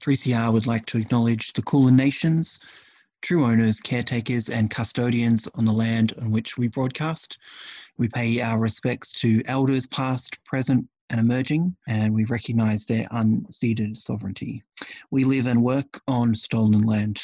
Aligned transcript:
3CR 0.00 0.52
would 0.52 0.66
like 0.66 0.86
to 0.86 0.98
acknowledge 0.98 1.52
the 1.52 1.62
Kulin 1.62 1.94
Nations, 1.94 2.58
true 3.20 3.44
owners, 3.44 3.80
caretakers, 3.80 4.48
and 4.48 4.70
custodians 4.70 5.46
on 5.54 5.66
the 5.66 5.72
land 5.72 6.14
on 6.20 6.30
which 6.30 6.56
we 6.56 6.68
broadcast. 6.68 7.38
We 7.98 8.08
pay 8.08 8.40
our 8.40 8.58
respects 8.58 9.12
to 9.14 9.42
elders 9.44 9.86
past, 9.86 10.42
present, 10.44 10.88
and 11.10 11.20
emerging, 11.20 11.76
and 11.86 12.14
we 12.14 12.24
recognise 12.24 12.86
their 12.86 13.06
unceded 13.08 13.98
sovereignty. 13.98 14.62
We 15.10 15.24
live 15.24 15.46
and 15.46 15.62
work 15.62 16.00
on 16.08 16.34
stolen 16.34 16.82
land. 16.82 17.22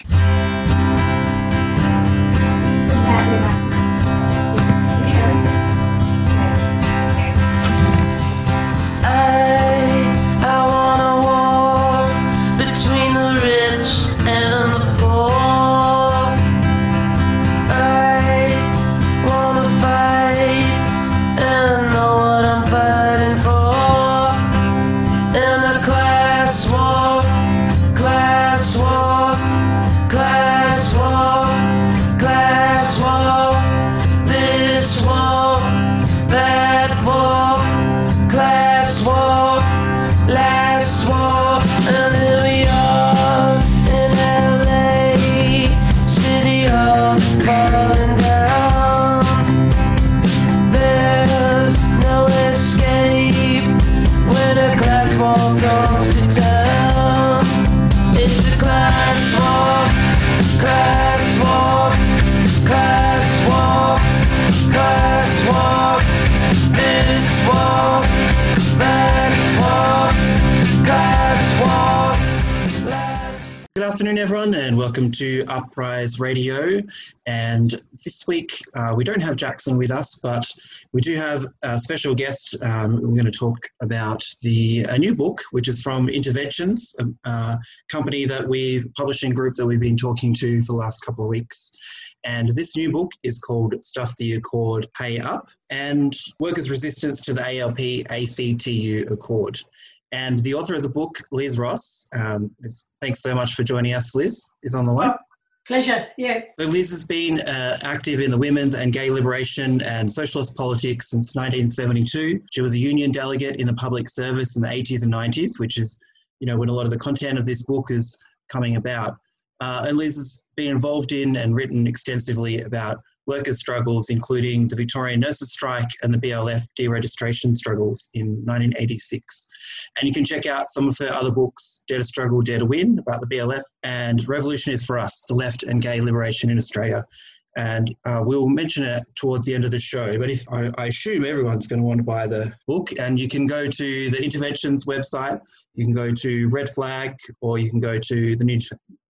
Welcome 74.76 75.10
to 75.10 75.42
Uprise 75.48 76.20
Radio. 76.20 76.82
And 77.26 77.70
this 78.04 78.26
week, 78.26 78.60
uh, 78.74 78.94
we 78.96 79.04
don't 79.04 79.22
have 79.22 79.36
Jackson 79.36 79.78
with 79.78 79.90
us, 79.90 80.18
but 80.22 80.44
we 80.92 81.00
do 81.00 81.14
have 81.16 81.46
a 81.62 81.78
special 81.78 82.14
guest. 82.14 82.56
Um, 82.62 83.00
we're 83.00 83.14
going 83.14 83.24
to 83.24 83.30
talk 83.30 83.56
about 83.80 84.22
the 84.42 84.84
a 84.90 84.98
new 84.98 85.14
book, 85.14 85.40
which 85.52 85.68
is 85.68 85.80
from 85.80 86.08
Interventions, 86.08 86.94
a, 86.98 87.28
a 87.28 87.58
company 87.88 88.26
that 88.26 88.46
we've 88.46 88.86
publishing 88.96 89.32
group 89.32 89.54
that 89.54 89.66
we've 89.66 89.80
been 89.80 89.96
talking 89.96 90.34
to 90.34 90.62
for 90.62 90.72
the 90.72 90.78
last 90.78 91.00
couple 91.00 91.24
of 91.24 91.30
weeks. 91.30 92.14
And 92.24 92.48
this 92.48 92.76
new 92.76 92.90
book 92.90 93.12
is 93.22 93.38
called 93.38 93.82
Stuff 93.84 94.14
the 94.16 94.34
Accord 94.34 94.86
Pay 94.98 95.20
Up 95.20 95.48
and 95.70 96.12
Workers' 96.40 96.70
Resistance 96.70 97.20
to 97.22 97.32
the 97.32 97.60
ALP 97.60 98.04
ACTU 98.10 99.06
Accord. 99.10 99.58
And 100.12 100.38
the 100.40 100.54
author 100.54 100.74
of 100.74 100.82
the 100.82 100.88
book, 100.88 101.18
Liz 101.32 101.58
Ross, 101.58 102.08
um, 102.14 102.50
thanks 103.00 103.20
so 103.20 103.34
much 103.34 103.54
for 103.54 103.64
joining 103.64 103.94
us, 103.94 104.14
Liz, 104.14 104.48
is 104.62 104.74
on 104.74 104.86
the 104.86 104.92
line. 104.92 105.14
Pleasure, 105.66 106.06
yeah. 106.16 106.42
So 106.56 106.64
Liz 106.64 106.90
has 106.90 107.04
been 107.04 107.40
uh, 107.40 107.78
active 107.82 108.20
in 108.20 108.30
the 108.30 108.38
women's 108.38 108.76
and 108.76 108.92
gay 108.92 109.10
liberation 109.10 109.82
and 109.82 110.10
socialist 110.10 110.56
politics 110.56 111.10
since 111.10 111.34
1972. 111.34 112.40
She 112.52 112.60
was 112.60 112.72
a 112.72 112.78
union 112.78 113.10
delegate 113.10 113.56
in 113.56 113.66
the 113.66 113.74
public 113.74 114.08
service 114.08 114.54
in 114.54 114.62
the 114.62 114.68
80s 114.68 115.02
and 115.02 115.12
90s, 115.12 115.58
which 115.58 115.76
is, 115.76 115.98
you 116.38 116.46
know, 116.46 116.56
when 116.56 116.68
a 116.68 116.72
lot 116.72 116.84
of 116.84 116.92
the 116.92 116.98
content 116.98 117.36
of 117.36 117.46
this 117.46 117.64
book 117.64 117.90
is 117.90 118.16
coming 118.48 118.76
about. 118.76 119.16
Uh, 119.60 119.86
and 119.88 119.96
Liz 119.96 120.16
has 120.16 120.42
been 120.56 120.70
involved 120.70 121.10
in 121.10 121.34
and 121.34 121.56
written 121.56 121.88
extensively 121.88 122.60
about 122.60 122.98
workers' 123.26 123.58
struggles, 123.58 124.10
including 124.10 124.68
the 124.68 124.76
Victorian 124.76 125.20
nurses' 125.20 125.52
strike 125.52 125.88
and 126.02 126.12
the 126.12 126.18
BLF 126.18 126.66
deregistration 126.78 127.56
struggles 127.56 128.08
in 128.14 128.26
1986. 128.44 129.48
And 129.98 130.08
you 130.08 130.14
can 130.14 130.24
check 130.24 130.46
out 130.46 130.68
some 130.70 130.88
of 130.88 130.96
her 130.98 131.08
other 131.08 131.30
books, 131.30 131.82
Dare 131.88 131.98
to 131.98 132.04
Struggle, 132.04 132.40
Dare 132.40 132.58
to 132.58 132.66
Win, 132.66 132.98
about 132.98 133.20
the 133.20 133.26
BLF, 133.26 133.62
and 133.82 134.26
Revolution 134.28 134.72
is 134.72 134.84
for 134.84 134.98
Us, 134.98 135.24
the 135.28 135.34
left 135.34 135.64
and 135.64 135.82
gay 135.82 136.00
liberation 136.00 136.50
in 136.50 136.58
Australia. 136.58 137.04
And 137.56 137.94
uh, 138.04 138.22
we'll 138.22 138.48
mention 138.48 138.84
it 138.84 139.02
towards 139.14 139.46
the 139.46 139.54
end 139.54 139.64
of 139.64 139.70
the 139.70 139.78
show. 139.78 140.18
But 140.18 140.28
if 140.28 140.44
I, 140.52 140.70
I 140.76 140.86
assume 140.88 141.24
everyone's 141.24 141.66
going 141.66 141.80
to 141.80 141.86
want 141.86 141.98
to 141.98 142.04
buy 142.04 142.26
the 142.26 142.52
book, 142.68 142.90
and 143.00 143.18
you 143.18 143.28
can 143.28 143.46
go 143.46 143.66
to 143.66 144.10
the 144.10 144.22
Interventions 144.22 144.84
website, 144.84 145.40
you 145.72 145.86
can 145.86 145.94
go 145.94 146.12
to 146.12 146.48
Red 146.48 146.68
Flag, 146.68 147.16
or 147.40 147.56
you 147.56 147.70
can 147.70 147.80
go 147.80 147.98
to 147.98 148.36
the 148.36 148.44
New, 148.44 148.58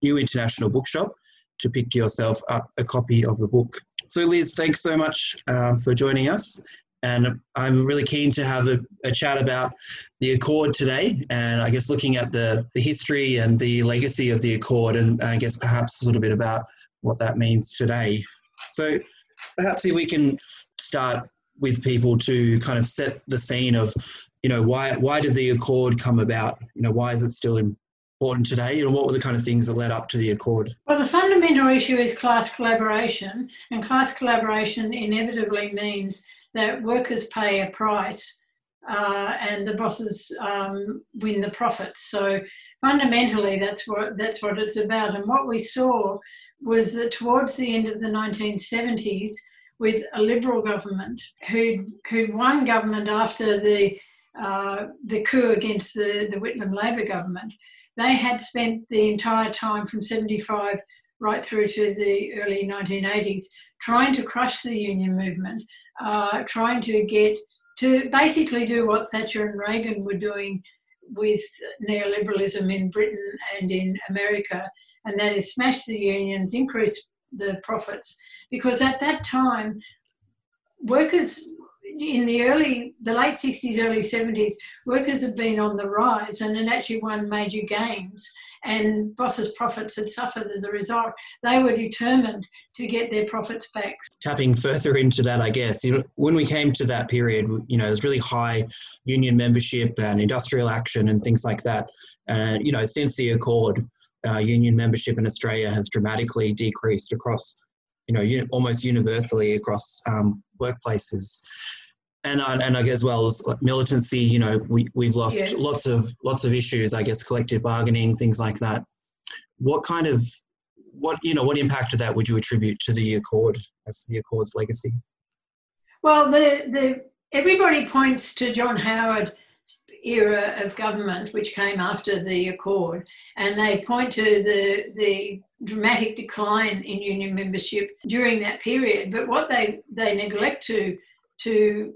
New 0.00 0.16
International 0.16 0.70
Bookshop 0.70 1.12
to 1.58 1.70
pick 1.70 1.94
yourself 1.94 2.40
up 2.48 2.70
a 2.76 2.84
copy 2.84 3.24
of 3.24 3.38
the 3.38 3.48
book. 3.48 3.80
So, 4.08 4.24
Liz, 4.24 4.54
thanks 4.54 4.80
so 4.80 4.96
much 4.96 5.36
uh, 5.48 5.76
for 5.76 5.94
joining 5.94 6.28
us. 6.28 6.60
And 7.02 7.40
I'm 7.54 7.84
really 7.84 8.04
keen 8.04 8.30
to 8.32 8.44
have 8.44 8.68
a, 8.68 8.80
a, 9.04 9.12
chat 9.12 9.40
about 9.40 9.74
the 10.20 10.32
Accord 10.32 10.74
today, 10.74 11.24
and 11.30 11.60
I 11.60 11.70
guess 11.70 11.90
looking 11.90 12.16
at 12.16 12.32
the, 12.32 12.66
the 12.74 12.80
history 12.80 13.36
and 13.36 13.58
the 13.58 13.82
legacy 13.82 14.30
of 14.30 14.40
the 14.40 14.54
Accord, 14.54 14.96
and 14.96 15.22
I 15.22 15.36
guess 15.36 15.56
perhaps 15.56 16.02
a 16.02 16.06
little 16.06 16.22
bit 16.22 16.32
about 16.32 16.64
what 17.02 17.18
that 17.18 17.36
means 17.36 17.76
today. 17.76 18.24
So, 18.70 18.98
perhaps 19.56 19.84
if 19.84 19.94
we 19.94 20.06
can 20.06 20.38
start 20.78 21.28
with 21.60 21.82
people 21.82 22.18
to 22.18 22.58
kind 22.60 22.78
of 22.78 22.86
set 22.86 23.20
the 23.28 23.38
scene 23.38 23.74
of, 23.74 23.92
you 24.42 24.50
know, 24.50 24.62
why 24.62 24.96
why 24.96 25.20
did 25.20 25.34
the 25.34 25.50
Accord 25.50 26.00
come 26.00 26.18
about? 26.18 26.58
You 26.74 26.82
know, 26.82 26.90
why 26.90 27.12
is 27.12 27.22
it 27.22 27.30
still 27.30 27.58
in, 27.58 27.76
important 28.20 28.46
today? 28.46 28.78
You 28.78 28.86
know, 28.86 28.90
what 28.90 29.06
were 29.06 29.12
the 29.12 29.20
kind 29.20 29.36
of 29.36 29.42
things 29.42 29.66
that 29.66 29.74
led 29.74 29.90
up 29.90 30.08
to 30.08 30.16
the 30.16 30.30
Accord? 30.30 30.70
Well, 30.86 30.98
the 30.98 31.06
fundamental 31.06 31.68
issue 31.68 31.96
is 31.96 32.16
class 32.16 32.54
collaboration, 32.54 33.50
and 33.70 33.82
class 33.82 34.14
collaboration 34.14 34.94
inevitably 34.94 35.72
means 35.72 36.26
that 36.54 36.82
workers 36.82 37.26
pay 37.26 37.60
a 37.60 37.70
price 37.70 38.42
uh, 38.88 39.36
and 39.40 39.66
the 39.66 39.74
bosses 39.74 40.34
um, 40.40 41.02
win 41.16 41.42
the 41.42 41.50
profits. 41.50 42.10
So 42.10 42.40
fundamentally, 42.80 43.58
that's 43.58 43.86
what 43.86 44.16
that's 44.16 44.42
what 44.42 44.58
it's 44.58 44.76
about. 44.76 45.14
And 45.14 45.28
what 45.28 45.46
we 45.46 45.58
saw 45.58 46.18
was 46.62 46.94
that 46.94 47.12
towards 47.12 47.56
the 47.56 47.74
end 47.74 47.86
of 47.86 48.00
the 48.00 48.06
1970s, 48.06 49.32
with 49.78 50.02
a 50.14 50.22
Liberal 50.22 50.62
government 50.62 51.20
who'd, 51.50 51.92
who'd 52.08 52.32
won 52.32 52.64
government 52.64 53.10
after 53.10 53.60
the 53.60 53.98
uh, 54.40 54.88
the 55.06 55.22
coup 55.22 55.52
against 55.52 55.94
the, 55.94 56.28
the 56.30 56.36
Whitlam 56.36 56.74
Labor 56.74 57.06
government, 57.06 57.52
they 57.96 58.14
had 58.14 58.40
spent 58.40 58.84
the 58.90 59.10
entire 59.10 59.52
time 59.52 59.86
from 59.86 60.02
75 60.02 60.78
right 61.20 61.44
through 61.44 61.68
to 61.68 61.94
the 61.94 62.34
early 62.34 62.68
1980s 62.68 63.42
trying 63.80 64.14
to 64.14 64.22
crush 64.22 64.62
the 64.62 64.76
union 64.76 65.16
movement, 65.16 65.62
uh, 66.04 66.42
trying 66.44 66.80
to 66.82 67.04
get 67.04 67.38
to 67.78 68.08
basically 68.10 68.64
do 68.64 68.86
what 68.86 69.10
Thatcher 69.10 69.46
and 69.46 69.60
Reagan 69.60 70.04
were 70.04 70.14
doing 70.14 70.62
with 71.14 71.42
neoliberalism 71.88 72.74
in 72.74 72.90
Britain 72.90 73.38
and 73.60 73.70
in 73.70 73.96
America, 74.08 74.68
and 75.04 75.18
that 75.18 75.36
is 75.36 75.52
smash 75.52 75.84
the 75.84 75.96
unions, 75.96 76.54
increase 76.54 77.08
the 77.32 77.60
profits, 77.62 78.16
because 78.50 78.80
at 78.80 78.98
that 79.00 79.24
time, 79.24 79.78
workers 80.82 81.40
in 81.98 82.26
the 82.26 82.42
early, 82.42 82.94
the 83.02 83.14
late 83.14 83.34
60s, 83.34 83.78
early 83.82 84.00
70s, 84.00 84.52
workers 84.84 85.22
had 85.22 85.34
been 85.34 85.58
on 85.58 85.76
the 85.76 85.88
rise 85.88 86.40
and 86.40 86.56
had 86.56 86.68
actually 86.68 87.00
won 87.00 87.28
major 87.28 87.62
gains, 87.66 88.30
and 88.64 89.14
bosses' 89.16 89.52
profits 89.52 89.96
had 89.96 90.08
suffered 90.08 90.50
as 90.54 90.64
a 90.64 90.70
result. 90.70 91.12
They 91.42 91.62
were 91.62 91.74
determined 91.74 92.46
to 92.74 92.86
get 92.86 93.10
their 93.10 93.24
profits 93.24 93.70
back. 93.72 93.96
Tapping 94.20 94.54
further 94.54 94.96
into 94.96 95.22
that, 95.22 95.40
I 95.40 95.50
guess, 95.50 95.84
when 96.16 96.34
we 96.34 96.44
came 96.44 96.72
to 96.74 96.84
that 96.84 97.08
period, 97.08 97.46
you 97.66 97.78
know, 97.78 97.86
there's 97.86 98.04
really 98.04 98.18
high 98.18 98.66
union 99.04 99.36
membership 99.36 99.94
and 99.98 100.20
industrial 100.20 100.68
action 100.68 101.08
and 101.08 101.20
things 101.20 101.44
like 101.44 101.62
that. 101.62 101.88
And, 102.28 102.58
uh, 102.58 102.62
you 102.62 102.72
know, 102.72 102.84
since 102.84 103.16
the 103.16 103.30
Accord, 103.30 103.80
uh, 104.28 104.38
union 104.38 104.76
membership 104.76 105.18
in 105.18 105.26
Australia 105.26 105.70
has 105.70 105.88
dramatically 105.88 106.52
decreased 106.52 107.12
across 107.12 107.62
you 108.08 108.14
know, 108.14 108.46
almost 108.52 108.84
universally 108.84 109.54
across 109.54 110.00
um, 110.08 110.40
workplaces 110.60 111.42
and 112.26 112.42
I, 112.42 112.54
and 112.54 112.76
I 112.76 112.82
guess 112.82 112.94
as 112.94 113.04
well 113.04 113.26
as 113.26 113.42
militancy, 113.60 114.18
you 114.18 114.38
know, 114.38 114.58
we 114.68 114.88
we've 114.94 115.14
lost 115.14 115.52
yeah. 115.52 115.56
lots 115.56 115.86
of 115.86 116.14
lots 116.24 116.44
of 116.44 116.52
issues. 116.52 116.92
I 116.92 117.02
guess 117.02 117.22
collective 117.22 117.62
bargaining, 117.62 118.16
things 118.16 118.38
like 118.38 118.58
that. 118.58 118.84
What 119.58 119.82
kind 119.84 120.06
of 120.06 120.22
what 120.92 121.18
you 121.22 121.34
know 121.34 121.44
what 121.44 121.58
impact 121.58 121.92
of 121.92 121.98
that 122.00 122.14
would 122.14 122.28
you 122.28 122.36
attribute 122.36 122.78
to 122.80 122.92
the 122.92 123.14
Accord 123.14 123.56
as 123.86 124.04
the 124.08 124.18
Accord's 124.18 124.54
legacy? 124.54 124.92
Well, 126.02 126.30
the 126.30 126.64
the 126.70 127.04
everybody 127.32 127.86
points 127.86 128.34
to 128.36 128.52
John 128.52 128.76
Howard's 128.76 129.32
era 130.06 130.54
of 130.62 130.76
government 130.76 131.32
which 131.34 131.54
came 131.54 131.80
after 131.80 132.22
the 132.22 132.48
Accord, 132.48 133.08
and 133.36 133.58
they 133.58 133.82
point 133.82 134.12
to 134.14 134.22
the, 134.22 134.92
the 134.94 135.42
dramatic 135.64 136.16
decline 136.16 136.82
in 136.82 137.02
union 137.02 137.34
membership 137.34 137.90
during 138.06 138.40
that 138.40 138.60
period. 138.60 139.10
But 139.10 139.28
what 139.28 139.48
they, 139.48 139.80
they 139.90 140.14
neglect 140.14 140.64
to, 140.66 140.96
to 141.38 141.94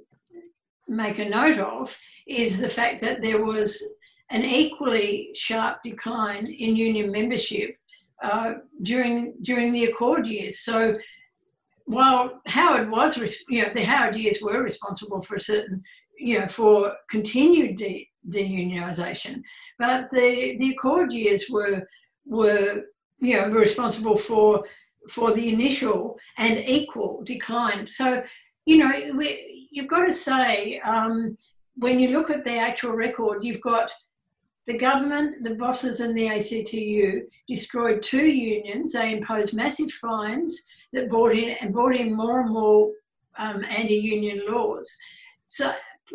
make 0.91 1.19
a 1.19 1.29
note 1.29 1.59
of 1.59 1.97
is 2.27 2.61
the 2.61 2.69
fact 2.69 3.01
that 3.01 3.23
there 3.23 3.43
was 3.43 3.83
an 4.31 4.45
equally 4.45 5.31
sharp 5.35 5.79
decline 5.83 6.47
in 6.47 6.77
union 6.77 7.11
membership 7.11 7.77
uh, 8.23 8.55
during 8.83 9.35
during 9.43 9.73
the 9.73 9.85
Accord 9.85 10.27
years. 10.27 10.61
So 10.61 10.99
while 11.87 12.41
Howard 12.47 12.91
was, 12.91 13.17
you 13.49 13.63
know, 13.63 13.73
the 13.73 13.85
Howard 13.85 14.17
years 14.17 14.39
were 14.43 14.63
responsible 14.63 15.21
for 15.21 15.37
a 15.37 15.41
certain, 15.41 15.83
you 16.19 16.39
know, 16.39 16.47
for 16.47 16.95
continued 17.09 17.77
de- 17.77 18.09
deunionisation, 18.29 19.43
but 19.79 20.11
the 20.13 20.57
the 20.59 20.71
Accord 20.73 21.13
years 21.13 21.49
were 21.51 21.87
were 22.27 22.83
you 23.21 23.37
know 23.37 23.49
responsible 23.49 24.17
for 24.17 24.65
for 25.09 25.33
the 25.33 25.49
initial 25.53 26.19
and 26.37 26.59
equal 26.59 27.23
decline. 27.25 27.87
So 27.87 28.23
you 28.67 28.79
know 28.79 28.91
we, 29.17 29.69
you've 29.71 29.89
got 29.89 30.05
to 30.07 30.13
say 30.13 30.81
um, 30.81 31.37
when 31.77 31.99
you 31.99 32.09
look 32.09 32.31
at 32.31 32.45
the 32.45 32.57
actual 32.57 32.93
record, 32.93 33.43
you've 33.43 33.61
got 33.61 33.91
the 34.67 34.77
government, 34.77 35.43
the 35.43 35.55
bosses, 35.55 36.01
and 36.01 36.17
the 36.17 36.29
ACTU 36.29 37.27
destroyed 37.49 38.03
two 38.03 38.27
unions. 38.27 38.93
They 38.93 39.17
imposed 39.17 39.57
massive 39.57 39.91
fines 39.91 40.65
that 40.93 41.09
brought 41.09 41.35
in 41.35 41.57
and 41.61 41.73
brought 41.73 41.97
in 41.97 42.15
more 42.15 42.41
and 42.41 42.51
more 42.51 42.93
um, 43.39 43.65
anti-union 43.65 44.45
laws. 44.49 44.89
So 45.47 45.73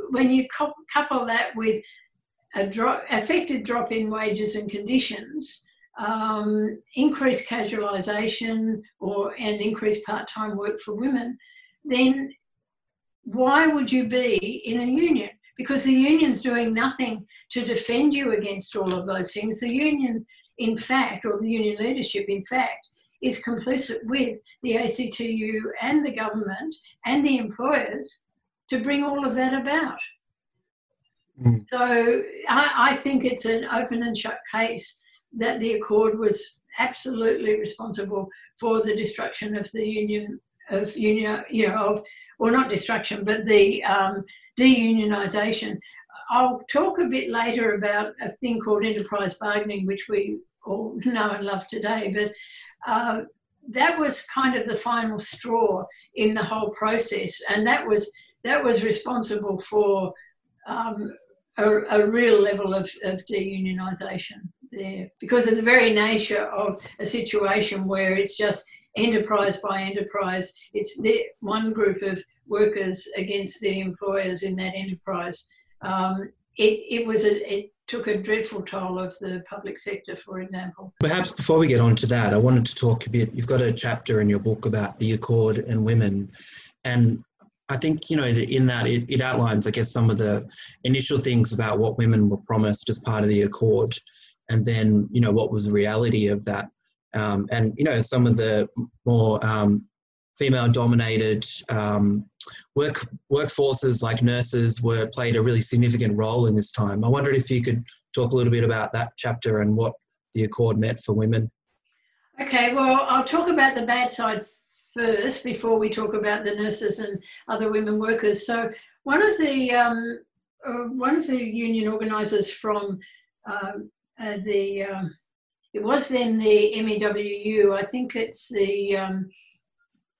when 0.09 0.31
you 0.31 0.47
couple 0.94 1.25
that 1.25 1.51
with 1.56 1.83
a 2.56 2.68
drop, 2.68 3.03
affected 3.09 3.63
drop 3.63 3.92
in 3.92 4.09
wages 4.09 4.56
and 4.56 4.69
conditions, 4.69 5.65
um, 5.97 6.81
increased 6.95 7.50
casualisation 7.50 8.81
or 9.00 9.33
and 9.39 9.59
increased 9.62 10.06
part-time 10.06 10.57
work 10.57 10.80
for 10.80 10.95
women, 10.95 11.38
then 11.86 12.34
why 13.24 13.68
would 13.68 13.92
you 13.92 14.08
be 14.08 14.36
in 14.66 14.82
a 14.82 14.86
union? 14.86 15.30
because 15.58 15.84
the 15.84 15.94
union's 15.94 16.42
doing 16.42 16.74
nothing 16.74 17.26
to 17.50 17.64
defend 17.64 18.14
you 18.14 18.34
against 18.34 18.76
all 18.76 18.94
of 18.94 19.06
those 19.06 19.34
things. 19.34 19.60
The 19.60 19.74
union, 19.74 20.26
in 20.58 20.78
fact, 20.78 21.26
or 21.26 21.40
the 21.40 21.50
union 21.50 21.78
leadership, 21.80 22.26
in 22.28 22.42
fact, 22.44 22.88
is 23.22 23.44
complicit 23.44 24.04
with 24.04 24.38
the 24.64 24.78
ACTU 24.78 25.72
and 25.82 26.06
the 26.06 26.12
government 26.12 26.76
and 27.06 27.26
the 27.26 27.38
employers 27.38 28.26
to 28.70 28.81
bring 28.81 29.04
all 29.04 29.26
of 29.26 29.36
that 29.36 29.60
about. 29.60 30.00
Mm. 31.42 31.66
So 31.72 32.24
I, 32.50 32.92
I 32.92 32.96
think 32.98 33.24
it's 33.24 33.46
an 33.46 33.66
open 33.66 34.04
and 34.04 34.18
shut 34.18 34.40
case 34.54 35.00
that 35.38 35.60
the 35.60 35.74
Accord 35.74 36.20
was 36.20 36.62
absolutely 36.78 37.58
responsible 37.58 38.28
for 38.60 38.81
the 38.81 38.96
destruction 38.96 39.56
of 39.56 39.70
the 39.72 39.86
union 39.86 40.40
of 40.70 40.96
union, 40.98 41.44
you 41.50 41.68
know, 41.68 41.76
of 41.76 42.04
or 42.40 42.52
not 42.52 42.70
destruction, 42.70 43.24
but 43.24 43.46
the 43.46 43.84
um, 43.84 44.24
deunionisation. 44.58 45.78
I'll 46.30 46.62
talk 46.70 47.00
a 47.00 47.06
bit 47.06 47.30
later 47.30 47.76
about 47.76 48.14
a 48.22 48.30
thing 48.30 48.60
called 48.60 48.86
enterprise 48.86 49.38
bargaining, 49.38 49.86
which 49.86 50.08
we 50.10 50.40
all 50.66 50.98
know 51.06 51.32
and 51.32 51.46
love 51.46 51.68
today, 51.68 52.12
but 52.14 52.34
uh, 52.92 53.22
that 53.70 53.98
was 53.98 54.26
kind 54.28 54.56
of 54.56 54.68
the 54.68 54.76
final 54.76 55.20
straw 55.20 55.86
in 56.16 56.34
the 56.34 56.44
whole 56.44 56.70
process, 56.72 57.42
and 57.50 57.66
that 57.66 57.88
was 57.88 58.12
that 58.44 58.64
was 58.64 58.84
responsible 58.84 59.58
for 59.58 60.14
um, 60.68 61.12
a, 61.58 61.80
a, 61.90 62.08
real 62.08 62.40
level 62.40 62.76
of, 62.76 62.88
of 63.04 63.20
deunionisation 63.26 64.50
there 64.72 65.10
because 65.20 65.48
of 65.48 65.56
the 65.56 65.64
very 65.64 65.94
nature 65.94 66.46
of 66.46 66.80
a 67.00 67.10
situation 67.10 67.88
where 67.88 68.14
it's 68.16 68.38
just 68.38 68.64
enterprise 68.95 69.57
by 69.57 69.81
enterprise. 69.81 70.53
It's 70.74 71.01
the 71.01 71.24
one 71.39 71.74
group 71.74 72.01
of 72.01 72.24
workers 72.47 73.07
against 73.18 73.59
the 73.62 73.80
employers 73.80 74.44
in 74.44 74.56
that 74.57 74.74
enterprise. 74.75 75.47
Um, 75.81 76.30
it, 76.57 77.01
it 77.01 77.06
was 77.06 77.25
a, 77.25 77.53
it 77.53 77.71
took 77.88 78.07
a 78.07 78.18
dreadful 78.18 78.62
toll 78.62 78.97
of 78.97 79.13
the 79.19 79.44
public 79.47 79.77
sector, 79.77 80.15
for 80.15 80.39
example. 80.39 80.94
Perhaps 81.00 81.31
before 81.31 81.59
we 81.59 81.68
get 81.68 81.81
on 81.81 81.95
to 81.97 82.07
that, 82.07 82.33
I 82.33 82.38
wanted 82.38 82.65
to 82.65 82.75
talk 82.75 83.06
a 83.06 83.09
bit. 83.09 83.33
You've 83.33 83.47
got 83.47 83.62
a 83.62 83.71
chapter 83.71 84.21
in 84.21 84.30
your 84.30 84.39
book 84.39 84.65
about 84.65 84.97
the 85.00 85.13
Accord 85.13 85.59
and 85.59 85.83
women, 85.83 86.31
and 86.83 87.24
I 87.69 87.77
think 87.77 88.09
you 88.09 88.18
know 88.18 88.24
in 88.25 88.65
that 88.68 88.88
it, 88.88 89.06
it 89.09 89.21
outlines, 89.21 89.68
I 89.68 89.71
guess, 89.71 89.92
some 89.92 90.09
of 90.09 90.18
the 90.18 90.47
initial 90.83 91.19
things 91.19 91.53
about 91.53 91.80
what 91.80 91.97
women 91.97 92.30
were 92.30 92.42
promised 92.45 92.89
as 92.89 93.00
part 93.00 93.24
of 93.24 93.30
the 93.30 93.44
Accord, 93.44 93.94
and 94.50 94.65
then 94.65 95.07
you 95.12 95.21
know 95.21 95.31
what 95.31 95.51
was 95.51 95.65
the 95.65 95.74
reality 95.74 96.27
of 96.27 96.44
that 96.45 96.69
um, 97.16 97.48
and 97.52 97.74
you 97.78 97.84
know 97.84 98.02
some 98.02 98.26
of 98.28 98.38
the 98.38 98.68
more 99.06 99.44
um, 99.46 99.86
female-dominated 100.38 101.46
um, 101.70 102.26
work 102.76 103.08
workforces 103.32 104.04
like 104.04 104.22
nurses 104.22 104.82
were 104.82 105.08
played 105.14 105.36
a 105.36 105.42
really 105.42 105.62
significant 105.62 106.18
role 106.18 106.48
in 106.48 106.56
this 106.56 106.72
time. 106.72 107.04
I 107.04 107.10
wondered 107.10 107.36
if 107.36 107.50
you 107.50 107.62
could 107.62 107.84
talk 108.14 108.32
a 108.32 108.36
little 108.36 108.52
bit 108.52 108.64
about 108.64 108.94
that 108.94 109.14
chapter 109.18 109.62
and 109.62 109.76
what 109.76 109.94
the 110.34 110.44
Accord 110.44 110.78
meant 110.78 111.00
for 111.00 111.14
women. 111.14 111.50
Okay, 112.40 112.74
well, 112.74 113.06
I'll 113.08 113.24
talk 113.24 113.48
about 113.48 113.76
the 113.76 113.86
bad 113.86 114.12
side 114.12 114.44
first 114.94 115.44
before 115.44 115.80
we 115.80 115.90
talk 115.90 116.14
about 116.14 116.44
the 116.44 116.56
nurses 116.56 117.00
and 117.00 117.22
other 117.48 117.72
women 117.72 118.00
workers. 118.00 118.46
So 118.46 118.70
one 119.04 119.22
of 119.22 119.38
the 119.38 119.72
um, 119.74 120.20
uh, 120.66 120.88
one 121.06 121.18
of 121.18 121.28
the 121.28 121.42
union 121.42 121.92
organisers 121.92 122.52
from 122.52 123.00
um, 123.46 123.90
uh, 124.20 124.38
the 124.44 124.84
um, 124.84 125.16
it 125.75 125.83
was 125.83 126.07
then 126.07 126.38
the 126.38 126.74
MEWU. 126.77 127.77
I 127.77 127.83
think 127.83 128.16
it's 128.16 128.48
the, 128.48 128.95
um, 128.95 129.30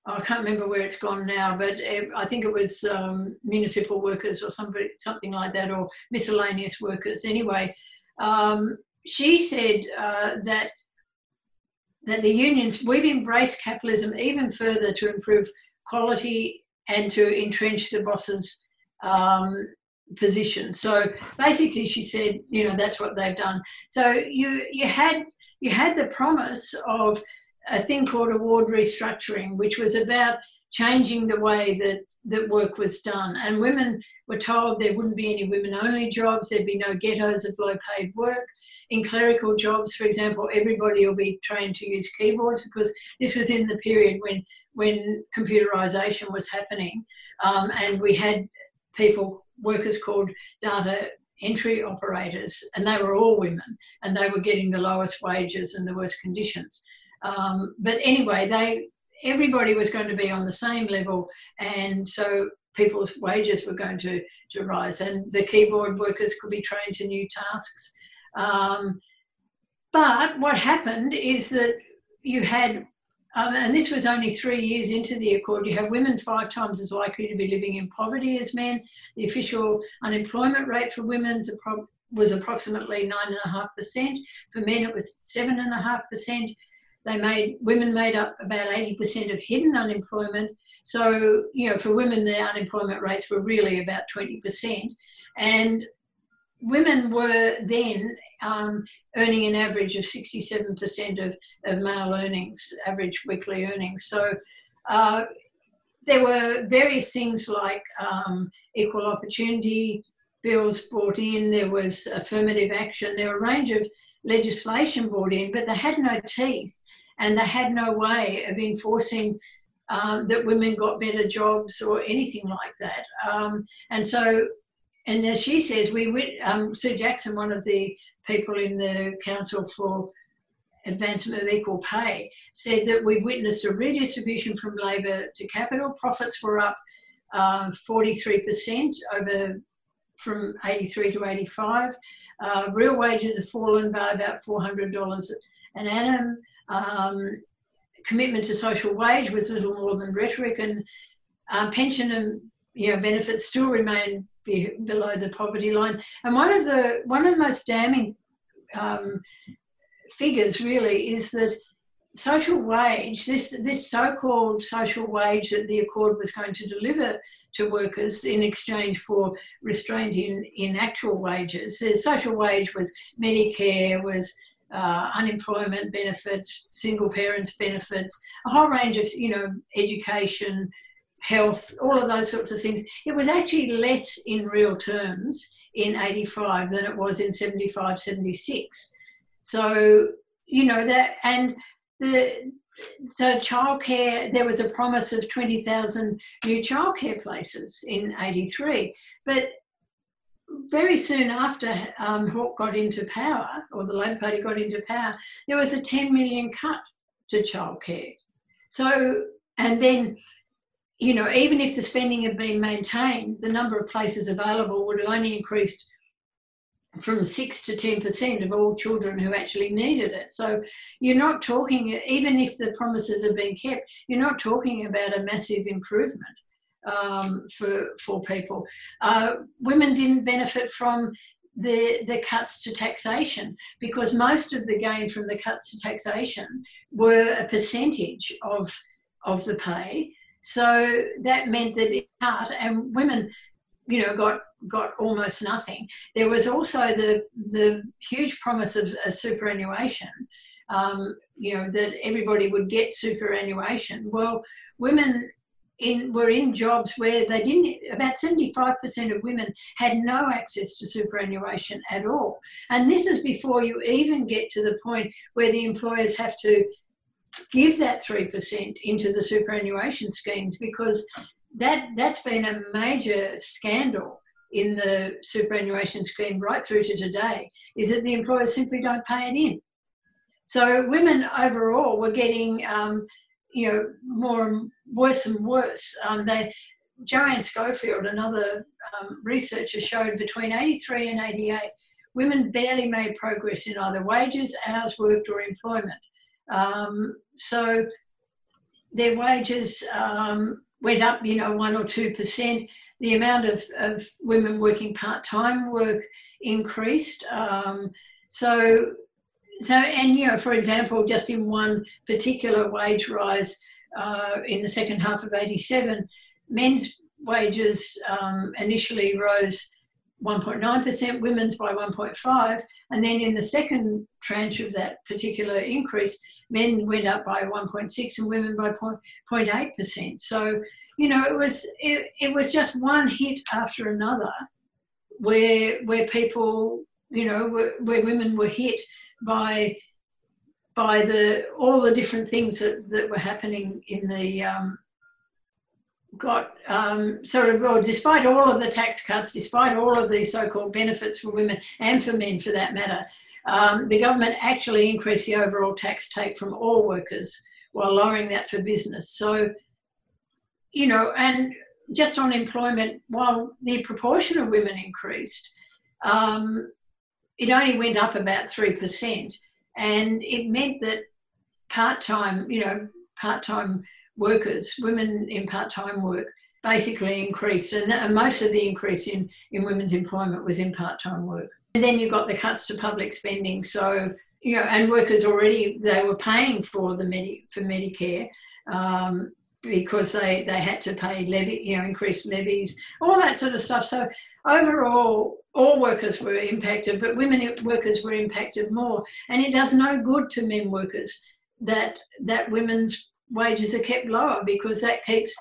I 0.04 0.20
can't 0.20 0.44
remember 0.44 0.68
where 0.68 0.82
it's 0.82 0.98
gone 0.98 1.26
now, 1.26 1.56
but 1.56 1.80
it, 1.80 2.10
I 2.14 2.26
think 2.26 2.44
it 2.44 2.52
was 2.52 2.84
um, 2.84 3.34
municipal 3.42 4.02
workers 4.02 4.42
or 4.42 4.50
somebody, 4.50 4.90
something 4.98 5.32
like 5.32 5.54
that, 5.54 5.70
or 5.70 5.88
miscellaneous 6.10 6.78
workers. 6.78 7.24
Anyway, 7.24 7.74
um, 8.20 8.76
she 9.06 9.38
said 9.38 9.80
uh, 9.98 10.36
that 10.44 10.72
that 12.04 12.22
the 12.22 12.30
unions 12.30 12.84
we've 12.84 13.06
embraced 13.06 13.62
capitalism 13.64 14.16
even 14.16 14.50
further 14.50 14.92
to 14.92 15.08
improve 15.08 15.48
quality 15.86 16.64
and 16.88 17.10
to 17.10 17.34
entrench 17.42 17.90
the 17.90 18.02
bosses 18.02 18.64
um, 19.02 19.52
position. 20.16 20.72
So 20.72 21.12
basically, 21.36 21.86
she 21.86 22.02
said, 22.02 22.40
you 22.48 22.68
know, 22.68 22.76
that's 22.76 23.00
what 23.00 23.16
they've 23.16 23.36
done. 23.36 23.60
So 23.90 24.12
you 24.12 24.66
you 24.70 24.86
had 24.86 25.24
you 25.60 25.70
had 25.70 25.96
the 25.96 26.06
promise 26.06 26.74
of 26.86 27.22
a 27.68 27.82
thing 27.82 28.06
called 28.06 28.34
award 28.34 28.68
restructuring, 28.68 29.56
which 29.56 29.78
was 29.78 29.94
about 29.94 30.38
changing 30.70 31.26
the 31.26 31.40
way 31.40 31.78
that, 31.78 32.00
that 32.26 32.48
work 32.48 32.78
was 32.78 33.02
done. 33.02 33.36
And 33.36 33.60
women 33.60 34.00
were 34.28 34.38
told 34.38 34.80
there 34.80 34.94
wouldn't 34.94 35.16
be 35.16 35.32
any 35.32 35.48
women 35.48 35.74
only 35.74 36.10
jobs, 36.10 36.48
there'd 36.48 36.66
be 36.66 36.78
no 36.78 36.94
ghettos 36.94 37.44
of 37.44 37.56
low 37.58 37.76
paid 37.96 38.12
work. 38.14 38.46
In 38.90 39.02
clerical 39.02 39.56
jobs, 39.56 39.96
for 39.96 40.04
example, 40.04 40.48
everybody 40.52 41.06
will 41.06 41.14
be 41.16 41.40
trained 41.42 41.74
to 41.76 41.88
use 41.88 42.12
keyboards 42.12 42.62
because 42.64 42.92
this 43.18 43.34
was 43.34 43.50
in 43.50 43.66
the 43.66 43.78
period 43.78 44.20
when, 44.20 44.44
when 44.74 45.24
computerization 45.36 46.32
was 46.32 46.48
happening. 46.48 47.04
Um, 47.42 47.72
and 47.82 48.00
we 48.00 48.14
had 48.14 48.48
people, 48.94 49.45
workers 49.62 50.02
called 50.02 50.30
data 50.62 51.10
entry 51.42 51.82
operators, 51.82 52.62
and 52.74 52.86
they 52.86 52.98
were 53.02 53.14
all 53.14 53.38
women, 53.38 53.76
and 54.02 54.16
they 54.16 54.30
were 54.30 54.40
getting 54.40 54.70
the 54.70 54.80
lowest 54.80 55.22
wages 55.22 55.74
and 55.74 55.86
the 55.86 55.94
worst 55.94 56.20
conditions. 56.22 56.82
Um, 57.22 57.74
but 57.78 57.98
anyway, 58.02 58.48
they 58.48 58.88
everybody 59.22 59.74
was 59.74 59.90
going 59.90 60.08
to 60.08 60.16
be 60.16 60.30
on 60.30 60.46
the 60.46 60.52
same 60.52 60.86
level, 60.86 61.28
and 61.58 62.08
so 62.08 62.50
people's 62.74 63.14
wages 63.18 63.66
were 63.66 63.72
going 63.74 63.98
to, 63.98 64.22
to 64.52 64.64
rise, 64.64 65.00
and 65.00 65.32
the 65.32 65.42
keyboard 65.42 65.98
workers 65.98 66.34
could 66.40 66.50
be 66.50 66.62
trained 66.62 66.94
to 66.94 67.06
new 67.06 67.26
tasks. 67.28 67.92
Um, 68.36 69.00
but 69.92 70.38
what 70.38 70.58
happened 70.58 71.14
is 71.14 71.48
that 71.50 71.76
you 72.22 72.42
had 72.42 72.86
um, 73.36 73.54
and 73.54 73.74
this 73.74 73.90
was 73.90 74.06
only 74.06 74.30
three 74.30 74.64
years 74.64 74.90
into 74.90 75.18
the 75.18 75.34
Accord. 75.34 75.66
You 75.66 75.76
have 75.76 75.90
women 75.90 76.16
five 76.16 76.48
times 76.48 76.80
as 76.80 76.90
likely 76.90 77.28
to 77.28 77.36
be 77.36 77.48
living 77.48 77.74
in 77.74 77.88
poverty 77.90 78.38
as 78.38 78.54
men. 78.54 78.82
The 79.14 79.26
official 79.26 79.78
unemployment 80.02 80.66
rate 80.66 80.90
for 80.90 81.02
women 81.02 81.42
was 82.10 82.32
approximately 82.32 83.10
9.5%. 83.44 84.16
For 84.50 84.60
men, 84.60 84.84
it 84.84 84.94
was 84.94 85.18
7.5%. 85.36 86.56
They 87.04 87.16
made 87.18 87.56
women 87.60 87.92
made 87.92 88.16
up 88.16 88.36
about 88.40 88.68
80% 88.68 89.32
of 89.34 89.40
hidden 89.42 89.76
unemployment. 89.76 90.56
So, 90.84 91.44
you 91.52 91.68
know, 91.68 91.76
for 91.76 91.94
women, 91.94 92.24
the 92.24 92.38
unemployment 92.38 93.02
rates 93.02 93.30
were 93.30 93.40
really 93.40 93.82
about 93.82 94.04
20%. 94.16 94.88
And 95.36 95.84
women 96.62 97.10
were 97.10 97.58
then 97.66 98.16
um, 98.42 98.84
earning 99.16 99.46
an 99.46 99.54
average 99.54 99.96
of 99.96 100.04
67% 100.04 101.26
of, 101.26 101.36
of 101.64 101.82
male 101.82 102.14
earnings, 102.14 102.72
average 102.86 103.22
weekly 103.26 103.64
earnings. 103.64 104.06
So 104.06 104.32
uh, 104.88 105.24
there 106.06 106.22
were 106.22 106.66
various 106.68 107.12
things 107.12 107.48
like 107.48 107.82
um, 108.00 108.50
equal 108.74 109.06
opportunity 109.06 110.04
bills 110.42 110.82
brought 110.82 111.18
in, 111.18 111.50
there 111.50 111.70
was 111.70 112.06
affirmative 112.06 112.70
action, 112.70 113.16
there 113.16 113.30
were 113.30 113.38
a 113.38 113.42
range 113.42 113.72
of 113.72 113.86
legislation 114.24 115.08
brought 115.08 115.32
in, 115.32 115.50
but 115.50 115.66
they 115.66 115.74
had 115.74 115.98
no 115.98 116.20
teeth 116.26 116.78
and 117.18 117.36
they 117.36 117.44
had 117.44 117.72
no 117.72 117.92
way 117.92 118.44
of 118.44 118.56
enforcing 118.58 119.38
um, 119.88 120.28
that 120.28 120.44
women 120.44 120.74
got 120.74 121.00
better 121.00 121.26
jobs 121.26 121.80
or 121.80 122.02
anything 122.02 122.48
like 122.48 122.74
that. 122.80 123.04
Um, 123.28 123.66
and 123.90 124.06
so, 124.06 124.46
and 125.06 125.26
as 125.26 125.40
she 125.40 125.60
says, 125.60 125.92
we 125.92 126.40
um, 126.40 126.74
Sue 126.74 126.96
Jackson, 126.96 127.36
one 127.36 127.52
of 127.52 127.64
the 127.64 127.96
people 128.26 128.58
in 128.58 128.76
the 128.76 129.14
Council 129.24 129.64
for 129.64 130.10
Advancement 130.84 131.42
of 131.42 131.48
Equal 131.48 131.78
Pay, 131.78 132.30
said 132.54 132.86
that 132.88 133.04
we've 133.04 133.24
witnessed 133.24 133.64
a 133.64 133.72
redistribution 133.72 134.56
from 134.56 134.76
labour 134.76 135.26
to 135.34 135.46
capital. 135.46 135.90
Profits 135.90 136.42
were 136.42 136.58
up 136.58 136.76
um, 137.32 137.70
43% 137.70 138.94
over 139.14 139.60
from 140.16 140.54
83 140.64 141.12
to 141.12 141.24
85. 141.24 141.92
Uh, 142.40 142.64
real 142.72 142.96
wages 142.96 143.36
have 143.36 143.48
fallen 143.48 143.92
by 143.92 144.10
about 144.10 144.42
$400 144.42 145.30
an 145.76 145.86
annum. 145.86 146.38
Um, 146.68 147.42
commitment 148.06 148.44
to 148.44 148.54
social 148.54 148.94
wage 148.94 149.30
was 149.30 149.50
little 149.50 149.74
more 149.74 149.96
than 149.96 150.14
rhetoric, 150.14 150.58
and 150.58 150.84
uh, 151.50 151.70
pension 151.70 152.12
and 152.12 152.40
you 152.74 152.94
know 152.94 153.00
benefits 153.00 153.46
still 153.46 153.68
remain 153.68 154.26
be 154.46 154.70
below 154.84 155.14
the 155.16 155.30
poverty 155.30 155.72
line. 155.72 156.02
And 156.24 156.34
one 156.34 156.52
of 156.52 156.64
the 156.64 157.02
one 157.04 157.26
of 157.26 157.34
the 157.34 157.42
most 157.46 157.66
damning 157.66 158.16
um, 158.74 159.20
figures 160.10 160.60
really 160.60 161.12
is 161.12 161.30
that 161.32 161.58
social 162.14 162.58
wage, 162.58 163.26
this, 163.26 163.54
this 163.62 163.90
so-called 163.90 164.62
social 164.62 165.06
wage 165.06 165.50
that 165.50 165.66
the 165.68 165.80
Accord 165.80 166.16
was 166.18 166.32
going 166.32 166.54
to 166.54 166.66
deliver 166.66 167.20
to 167.54 167.70
workers 167.70 168.24
in 168.24 168.42
exchange 168.42 168.98
for 169.00 169.36
restraint 169.62 170.16
in, 170.16 170.44
in 170.56 170.76
actual 170.76 171.16
wages. 171.18 171.78
The 171.78 171.94
social 171.94 172.34
wage 172.34 172.74
was 172.74 172.92
Medicare, 173.22 174.02
was 174.02 174.34
uh, 174.72 175.10
unemployment 175.14 175.92
benefits, 175.92 176.66
single 176.68 177.08
parents 177.08 177.56
benefits, 177.56 178.18
a 178.46 178.50
whole 178.50 178.68
range 178.68 178.96
of, 178.96 179.06
you 179.14 179.30
know, 179.30 179.48
education, 179.76 180.70
health, 181.20 181.74
all 181.80 181.98
of 181.98 182.08
those 182.08 182.30
sorts 182.30 182.50
of 182.50 182.60
things. 182.60 182.82
It 183.04 183.14
was 183.14 183.28
actually 183.28 183.72
less 183.72 184.18
in 184.26 184.46
real 184.46 184.76
terms 184.76 185.48
in 185.74 185.96
85 185.96 186.70
than 186.70 186.84
it 186.84 186.96
was 186.96 187.20
in 187.20 187.32
75, 187.32 187.98
76. 187.98 188.92
So, 189.40 190.08
you 190.46 190.64
know, 190.64 190.86
that, 190.86 191.16
and 191.22 191.56
the, 192.00 192.52
so 193.04 193.38
childcare, 193.38 194.32
there 194.32 194.46
was 194.46 194.60
a 194.60 194.70
promise 194.70 195.12
of 195.12 195.28
20,000 195.28 196.20
new 196.44 196.62
childcare 196.62 197.22
places 197.22 197.84
in 197.86 198.14
83. 198.18 198.94
But 199.24 199.50
very 200.68 200.96
soon 200.96 201.30
after 201.30 201.72
um, 201.98 202.28
Hawke 202.28 202.58
got 202.58 202.76
into 202.76 203.06
power, 203.06 203.48
or 203.72 203.84
the 203.84 203.96
Labor 203.96 204.20
Party 204.20 204.40
got 204.40 204.60
into 204.60 204.82
power, 204.86 205.14
there 205.48 205.56
was 205.56 205.72
a 205.72 205.80
10 205.80 206.12
million 206.12 206.50
cut 206.52 206.80
to 207.30 207.42
childcare. 207.42 208.14
So, 208.70 209.24
and 209.58 209.82
then, 209.82 210.16
you 210.98 211.14
know, 211.14 211.30
even 211.30 211.60
if 211.60 211.76
the 211.76 211.82
spending 211.82 212.22
had 212.22 212.36
been 212.36 212.60
maintained, 212.60 213.38
the 213.40 213.52
number 213.52 213.78
of 213.78 213.88
places 213.88 214.28
available 214.28 214.86
would 214.86 215.00
have 215.00 215.10
only 215.10 215.36
increased 215.36 215.86
from 217.00 217.22
6 217.22 217.62
to 217.64 217.72
10% 217.72 218.44
of 218.44 218.52
all 218.52 218.74
children 218.74 219.18
who 219.18 219.34
actually 219.34 219.70
needed 219.74 220.12
it. 220.12 220.30
So 220.30 220.62
you're 221.00 221.16
not 221.16 221.42
talking, 221.42 222.00
even 222.06 222.38
if 222.38 222.56
the 222.56 222.72
promises 222.72 223.22
have 223.24 223.36
been 223.36 223.54
kept, 223.54 223.90
you're 224.08 224.20
not 224.20 224.38
talking 224.38 224.86
about 224.86 225.16
a 225.16 225.22
massive 225.22 225.66
improvement 225.66 226.24
um, 226.86 227.46
for, 227.54 227.88
for 228.00 228.22
people. 228.22 228.64
Uh, 229.00 229.34
women 229.60 229.94
didn't 229.94 230.24
benefit 230.24 230.70
from 230.70 231.12
the, 231.56 232.04
the 232.06 232.18
cuts 232.18 232.62
to 232.62 232.72
taxation 232.72 233.56
because 233.80 234.14
most 234.14 234.52
of 234.52 234.66
the 234.66 234.78
gain 234.78 235.08
from 235.08 235.26
the 235.26 235.38
cuts 235.38 235.70
to 235.70 235.80
taxation 235.80 236.62
were 236.92 237.36
a 237.38 237.44
percentage 237.44 238.32
of, 238.42 238.74
of 239.24 239.44
the 239.44 239.54
pay. 239.56 240.12
So 240.48 241.04
that 241.22 241.48
meant 241.48 241.74
that 241.76 241.94
it 241.94 242.08
cut, 242.20 242.52
and 242.56 242.94
women, 242.94 243.32
you 243.88 244.06
know, 244.06 244.14
got 244.14 244.42
got 244.68 244.92
almost 245.00 245.42
nothing. 245.42 245.88
There 246.14 246.30
was 246.30 246.46
also 246.46 246.94
the 246.94 247.24
the 247.48 247.82
huge 248.10 248.38
promise 248.38 248.76
of, 248.76 248.96
of 249.04 249.12
superannuation, 249.12 250.08
um, 250.68 251.16
you 251.36 251.54
know, 251.54 251.68
that 251.72 251.94
everybody 252.00 252.46
would 252.46 252.68
get 252.68 252.94
superannuation. 252.94 254.08
Well, 254.08 254.44
women 254.78 255.28
in 255.80 256.12
were 256.12 256.30
in 256.30 256.54
jobs 256.54 256.94
where 256.96 257.26
they 257.26 257.42
didn't 257.42 257.76
about 257.92 258.14
75% 258.14 259.14
of 259.14 259.22
women 259.22 259.52
had 259.76 259.98
no 259.98 260.30
access 260.32 260.78
to 260.78 260.86
superannuation 260.86 261.82
at 261.90 262.06
all 262.06 262.38
and 262.70 262.90
this 262.90 263.06
is 263.06 263.22
before 263.22 263.62
you 263.62 263.82
even 263.82 264.26
get 264.26 264.48
to 264.48 264.62
the 264.62 264.78
point 264.82 265.12
where 265.34 265.52
the 265.52 265.66
employers 265.66 266.16
have 266.16 266.34
to 266.38 266.64
give 267.52 267.78
that 267.78 268.04
3% 268.04 268.76
into 268.84 269.12
the 269.12 269.22
superannuation 269.22 270.10
schemes 270.10 270.58
because 270.58 271.06
that 271.56 271.88
that's 271.96 272.22
been 272.22 272.44
a 272.44 272.60
major 272.72 273.32
scandal 273.36 274.20
in 274.52 274.74
the 274.74 275.16
superannuation 275.22 276.04
scheme 276.04 276.40
right 276.40 276.64
through 276.64 276.82
to 276.82 276.96
today 276.96 277.50
is 277.76 277.90
that 277.90 278.02
the 278.04 278.14
employers 278.14 278.54
simply 278.54 278.80
don't 278.80 279.04
pay 279.04 279.28
it 279.28 279.36
in. 279.36 279.60
So 280.46 280.88
women 280.88 281.28
overall 281.36 281.98
were 281.98 282.12
getting, 282.12 282.64
um, 282.66 283.06
you 283.52 283.72
know, 283.72 283.86
more 284.06 284.48
and 284.48 284.70
worse 284.92 285.26
and 285.26 285.44
worse. 285.44 285.94
Um, 286.06 286.24
they, 286.24 286.54
Joanne 287.04 287.42
Schofield, 287.42 288.06
another 288.06 288.64
um, 289.00 289.20
researcher, 289.24 289.80
showed 289.80 290.16
between 290.18 290.52
83 290.52 291.08
and 291.08 291.20
88, 291.20 291.60
women 292.14 292.52
barely 292.52 292.88
made 292.88 293.16
progress 293.16 293.66
in 293.66 293.76
either 293.76 294.04
wages, 294.04 294.56
hours 294.66 294.96
worked, 294.98 295.28
or 295.28 295.40
employment. 295.40 295.98
Um, 296.48 297.16
so 297.34 297.86
their 298.92 299.16
wages 299.16 299.82
um, 299.92 300.62
went 300.80 301.02
up, 301.02 301.24
you 301.24 301.36
know, 301.36 301.52
one 301.52 301.76
or 301.76 301.84
two 301.84 302.12
percent 302.12 302.68
the 303.00 303.14
amount 303.14 303.46
of, 303.46 303.62
of 303.78 304.06
women 304.22 304.58
working 304.58 304.94
part-time 304.94 305.70
work 305.70 306.02
increased. 306.40 307.26
Um, 307.30 307.90
so, 308.28 308.92
so, 309.60 309.74
and 309.74 310.18
you 310.18 310.26
know, 310.26 310.36
for 310.36 310.54
example, 310.54 311.04
just 311.04 311.28
in 311.30 311.46
one 311.46 311.84
particular 312.06 312.70
wage 312.70 313.08
rise 313.08 313.60
uh, 313.96 314.36
in 314.46 314.62
the 314.62 314.68
second 314.68 315.00
half 315.00 315.24
of 315.24 315.34
87, 315.34 316.08
men's 316.48 317.00
wages 317.24 318.02
um, 318.08 318.52
initially 318.58 319.18
rose 319.18 319.70
1.9%, 320.24 321.20
women's 321.20 321.56
by 321.56 321.74
1.5, 321.74 322.60
and 322.90 323.04
then 323.04 323.20
in 323.20 323.34
the 323.34 323.42
second 323.42 324.06
tranche 324.20 324.60
of 324.60 324.72
that 324.72 325.04
particular 325.04 325.58
increase, 325.58 326.18
men 326.50 326.86
went 326.86 327.06
up 327.06 327.24
by 327.24 327.42
1.6 327.42 328.18
and 328.18 328.28
women 328.28 328.56
by 328.56 328.70
0.8%. 328.70 330.20
So 330.20 330.62
you 330.96 331.08
know, 331.08 331.24
it 331.24 331.36
was 331.36 331.66
it, 331.78 332.12
it 332.20 332.34
was 332.34 332.52
just 332.52 332.80
one 332.80 333.08
hit 333.08 333.40
after 333.52 333.90
another, 333.90 334.32
where 335.18 335.84
where 335.84 336.06
people, 336.06 336.84
you 337.10 337.26
know, 337.26 337.46
where, 337.48 337.74
where 337.80 338.04
women 338.04 338.36
were 338.36 338.48
hit 338.48 338.80
by 339.22 339.76
by 340.74 341.04
the 341.04 341.48
all 341.58 341.80
the 341.80 341.94
different 341.94 342.28
things 342.28 342.58
that, 342.58 342.88
that 342.88 343.10
were 343.10 343.18
happening 343.18 343.82
in 343.88 344.08
the 344.08 344.42
um, 344.42 344.78
got 346.16 346.54
um, 346.66 347.24
sort 347.26 347.50
of 347.50 347.60
well, 347.60 347.82
despite 347.82 348.24
all 348.24 348.50
of 348.50 348.60
the 348.60 348.70
tax 348.70 349.04
cuts, 349.04 349.32
despite 349.32 349.76
all 349.76 350.02
of 350.02 350.08
these 350.08 350.32
so-called 350.32 350.72
benefits 350.72 351.18
for 351.18 351.30
women 351.30 351.58
and 351.78 352.02
for 352.02 352.14
men 352.14 352.40
for 352.40 352.52
that 352.52 352.72
matter, 352.72 353.04
um, 353.46 353.88
the 353.88 354.00
government 354.00 354.36
actually 354.40 354.90
increased 354.90 355.26
the 355.26 355.36
overall 355.36 355.74
tax 355.74 356.10
take 356.10 356.36
from 356.36 356.52
all 356.52 356.86
workers 356.86 357.40
while 357.72 357.94
lowering 357.94 358.28
that 358.28 358.48
for 358.48 358.62
business. 358.62 359.10
So 359.10 359.50
you 360.72 360.86
know, 360.86 361.12
and 361.16 361.54
just 361.92 362.18
on 362.18 362.34
employment, 362.34 363.00
while 363.08 363.56
the 363.62 363.82
proportion 363.82 364.36
of 364.38 364.48
women 364.48 364.76
increased, 364.76 365.50
um, 366.04 366.70
it 367.38 367.50
only 367.50 367.78
went 367.78 367.96
up 367.96 368.14
about 368.14 368.48
3%. 368.48 369.34
And 369.78 370.22
it 370.22 370.50
meant 370.50 370.82
that 370.82 371.04
part 371.70 372.02
time, 372.02 372.50
you 372.50 372.60
know, 372.60 372.88
part 373.18 373.42
time 373.42 373.84
workers, 374.18 374.74
women 374.80 375.28
in 375.30 375.46
part 375.46 375.70
time 375.70 376.02
work, 376.02 376.26
basically 376.62 377.26
increased. 377.26 377.72
And, 377.72 377.90
and 377.90 378.14
most 378.14 378.42
of 378.42 378.52
the 378.52 378.68
increase 378.68 379.06
in, 379.06 379.30
in 379.52 379.64
women's 379.64 379.94
employment 379.94 380.44
was 380.44 380.58
in 380.58 380.72
part 380.72 381.00
time 381.00 381.24
work. 381.24 381.50
And 381.76 381.84
then 381.84 381.98
you 381.98 382.08
got 382.08 382.26
the 382.26 382.32
cuts 382.34 382.66
to 382.68 382.74
public 382.74 383.12
spending. 383.12 383.62
So, 383.62 384.14
you 384.40 384.56
know, 384.56 384.62
and 384.62 384.90
workers 384.90 385.26
already, 385.26 385.76
they 385.76 386.02
were 386.02 386.16
paying 386.16 386.62
for 386.62 386.96
the 386.96 387.04
Medi- 387.04 387.46
for 387.50 387.60
Medicare. 387.60 388.30
Um, 388.72 389.32
because 389.60 390.12
they, 390.12 390.42
they 390.44 390.58
had 390.58 390.80
to 390.80 390.94
pay 390.94 391.26
levy, 391.26 391.60
you 391.62 391.76
know, 391.76 391.84
increased 391.84 392.24
levies, 392.24 392.80
all 393.02 393.20
that 393.20 393.36
sort 393.36 393.52
of 393.52 393.60
stuff. 393.60 393.84
So 393.84 394.08
overall, 394.46 395.38
all 395.52 395.78
workers 395.78 396.18
were 396.18 396.38
impacted, 396.38 396.98
but 396.98 397.14
women 397.14 397.54
workers 397.62 398.02
were 398.02 398.12
impacted 398.12 398.72
more. 398.72 399.04
And 399.28 399.42
it 399.44 399.52
does 399.52 399.74
no 399.74 400.00
good 400.00 400.30
to 400.30 400.46
men 400.46 400.70
workers 400.70 401.20
that 401.60 401.98
that 402.22 402.50
women's 402.50 403.10
wages 403.30 403.74
are 403.74 403.80
kept 403.80 404.06
lower 404.06 404.42
because 404.46 404.80
that 404.80 405.04
keeps 405.04 405.36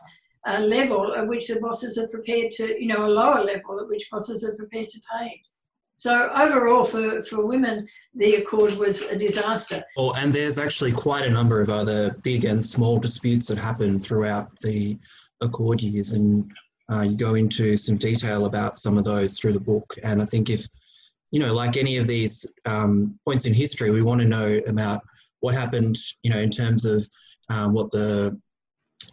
a 0.47 0.59
level 0.59 1.13
at 1.13 1.27
which 1.27 1.47
the 1.47 1.61
bosses 1.61 1.97
are 1.97 2.09
prepared 2.09 2.51
to, 2.57 2.81
you 2.81 2.87
know, 2.87 3.05
a 3.05 3.15
lower 3.21 3.41
level 3.41 3.79
at 3.79 3.87
which 3.87 4.09
bosses 4.11 4.43
are 4.43 4.55
prepared 4.55 4.89
to 4.89 4.99
pay. 5.13 5.41
So 5.97 6.29
overall, 6.35 6.83
for, 6.83 7.21
for 7.21 7.45
women, 7.45 7.87
the 8.13 8.35
accord 8.35 8.73
was 8.73 9.03
a 9.03 9.17
disaster. 9.17 9.83
Oh, 9.97 10.13
and 10.13 10.33
there's 10.33 10.59
actually 10.59 10.91
quite 10.91 11.25
a 11.25 11.29
number 11.29 11.61
of 11.61 11.69
other 11.69 12.15
big 12.21 12.45
and 12.45 12.65
small 12.65 12.99
disputes 12.99 13.47
that 13.47 13.57
happen 13.57 13.99
throughout 13.99 14.59
the 14.59 14.97
accord 15.41 15.81
years, 15.81 16.11
and 16.11 16.51
uh, 16.91 17.01
you 17.01 17.17
go 17.17 17.35
into 17.35 17.77
some 17.77 17.97
detail 17.97 18.45
about 18.45 18.77
some 18.77 18.97
of 18.97 19.03
those 19.03 19.39
through 19.39 19.53
the 19.53 19.59
book. 19.59 19.95
And 20.03 20.21
I 20.21 20.25
think 20.25 20.49
if 20.49 20.67
you 21.31 21.39
know, 21.39 21.53
like 21.53 21.75
any 21.75 21.97
of 21.97 22.07
these 22.07 22.45
um, 22.65 23.19
points 23.25 23.45
in 23.45 23.53
history, 23.53 23.89
we 23.89 24.01
want 24.01 24.21
to 24.21 24.27
know 24.27 24.61
about 24.67 25.01
what 25.41 25.55
happened, 25.55 25.97
you 26.23 26.31
know, 26.31 26.39
in 26.39 26.49
terms 26.49 26.85
of 26.85 27.07
um, 27.49 27.73
what 27.73 27.91
the 27.91 28.39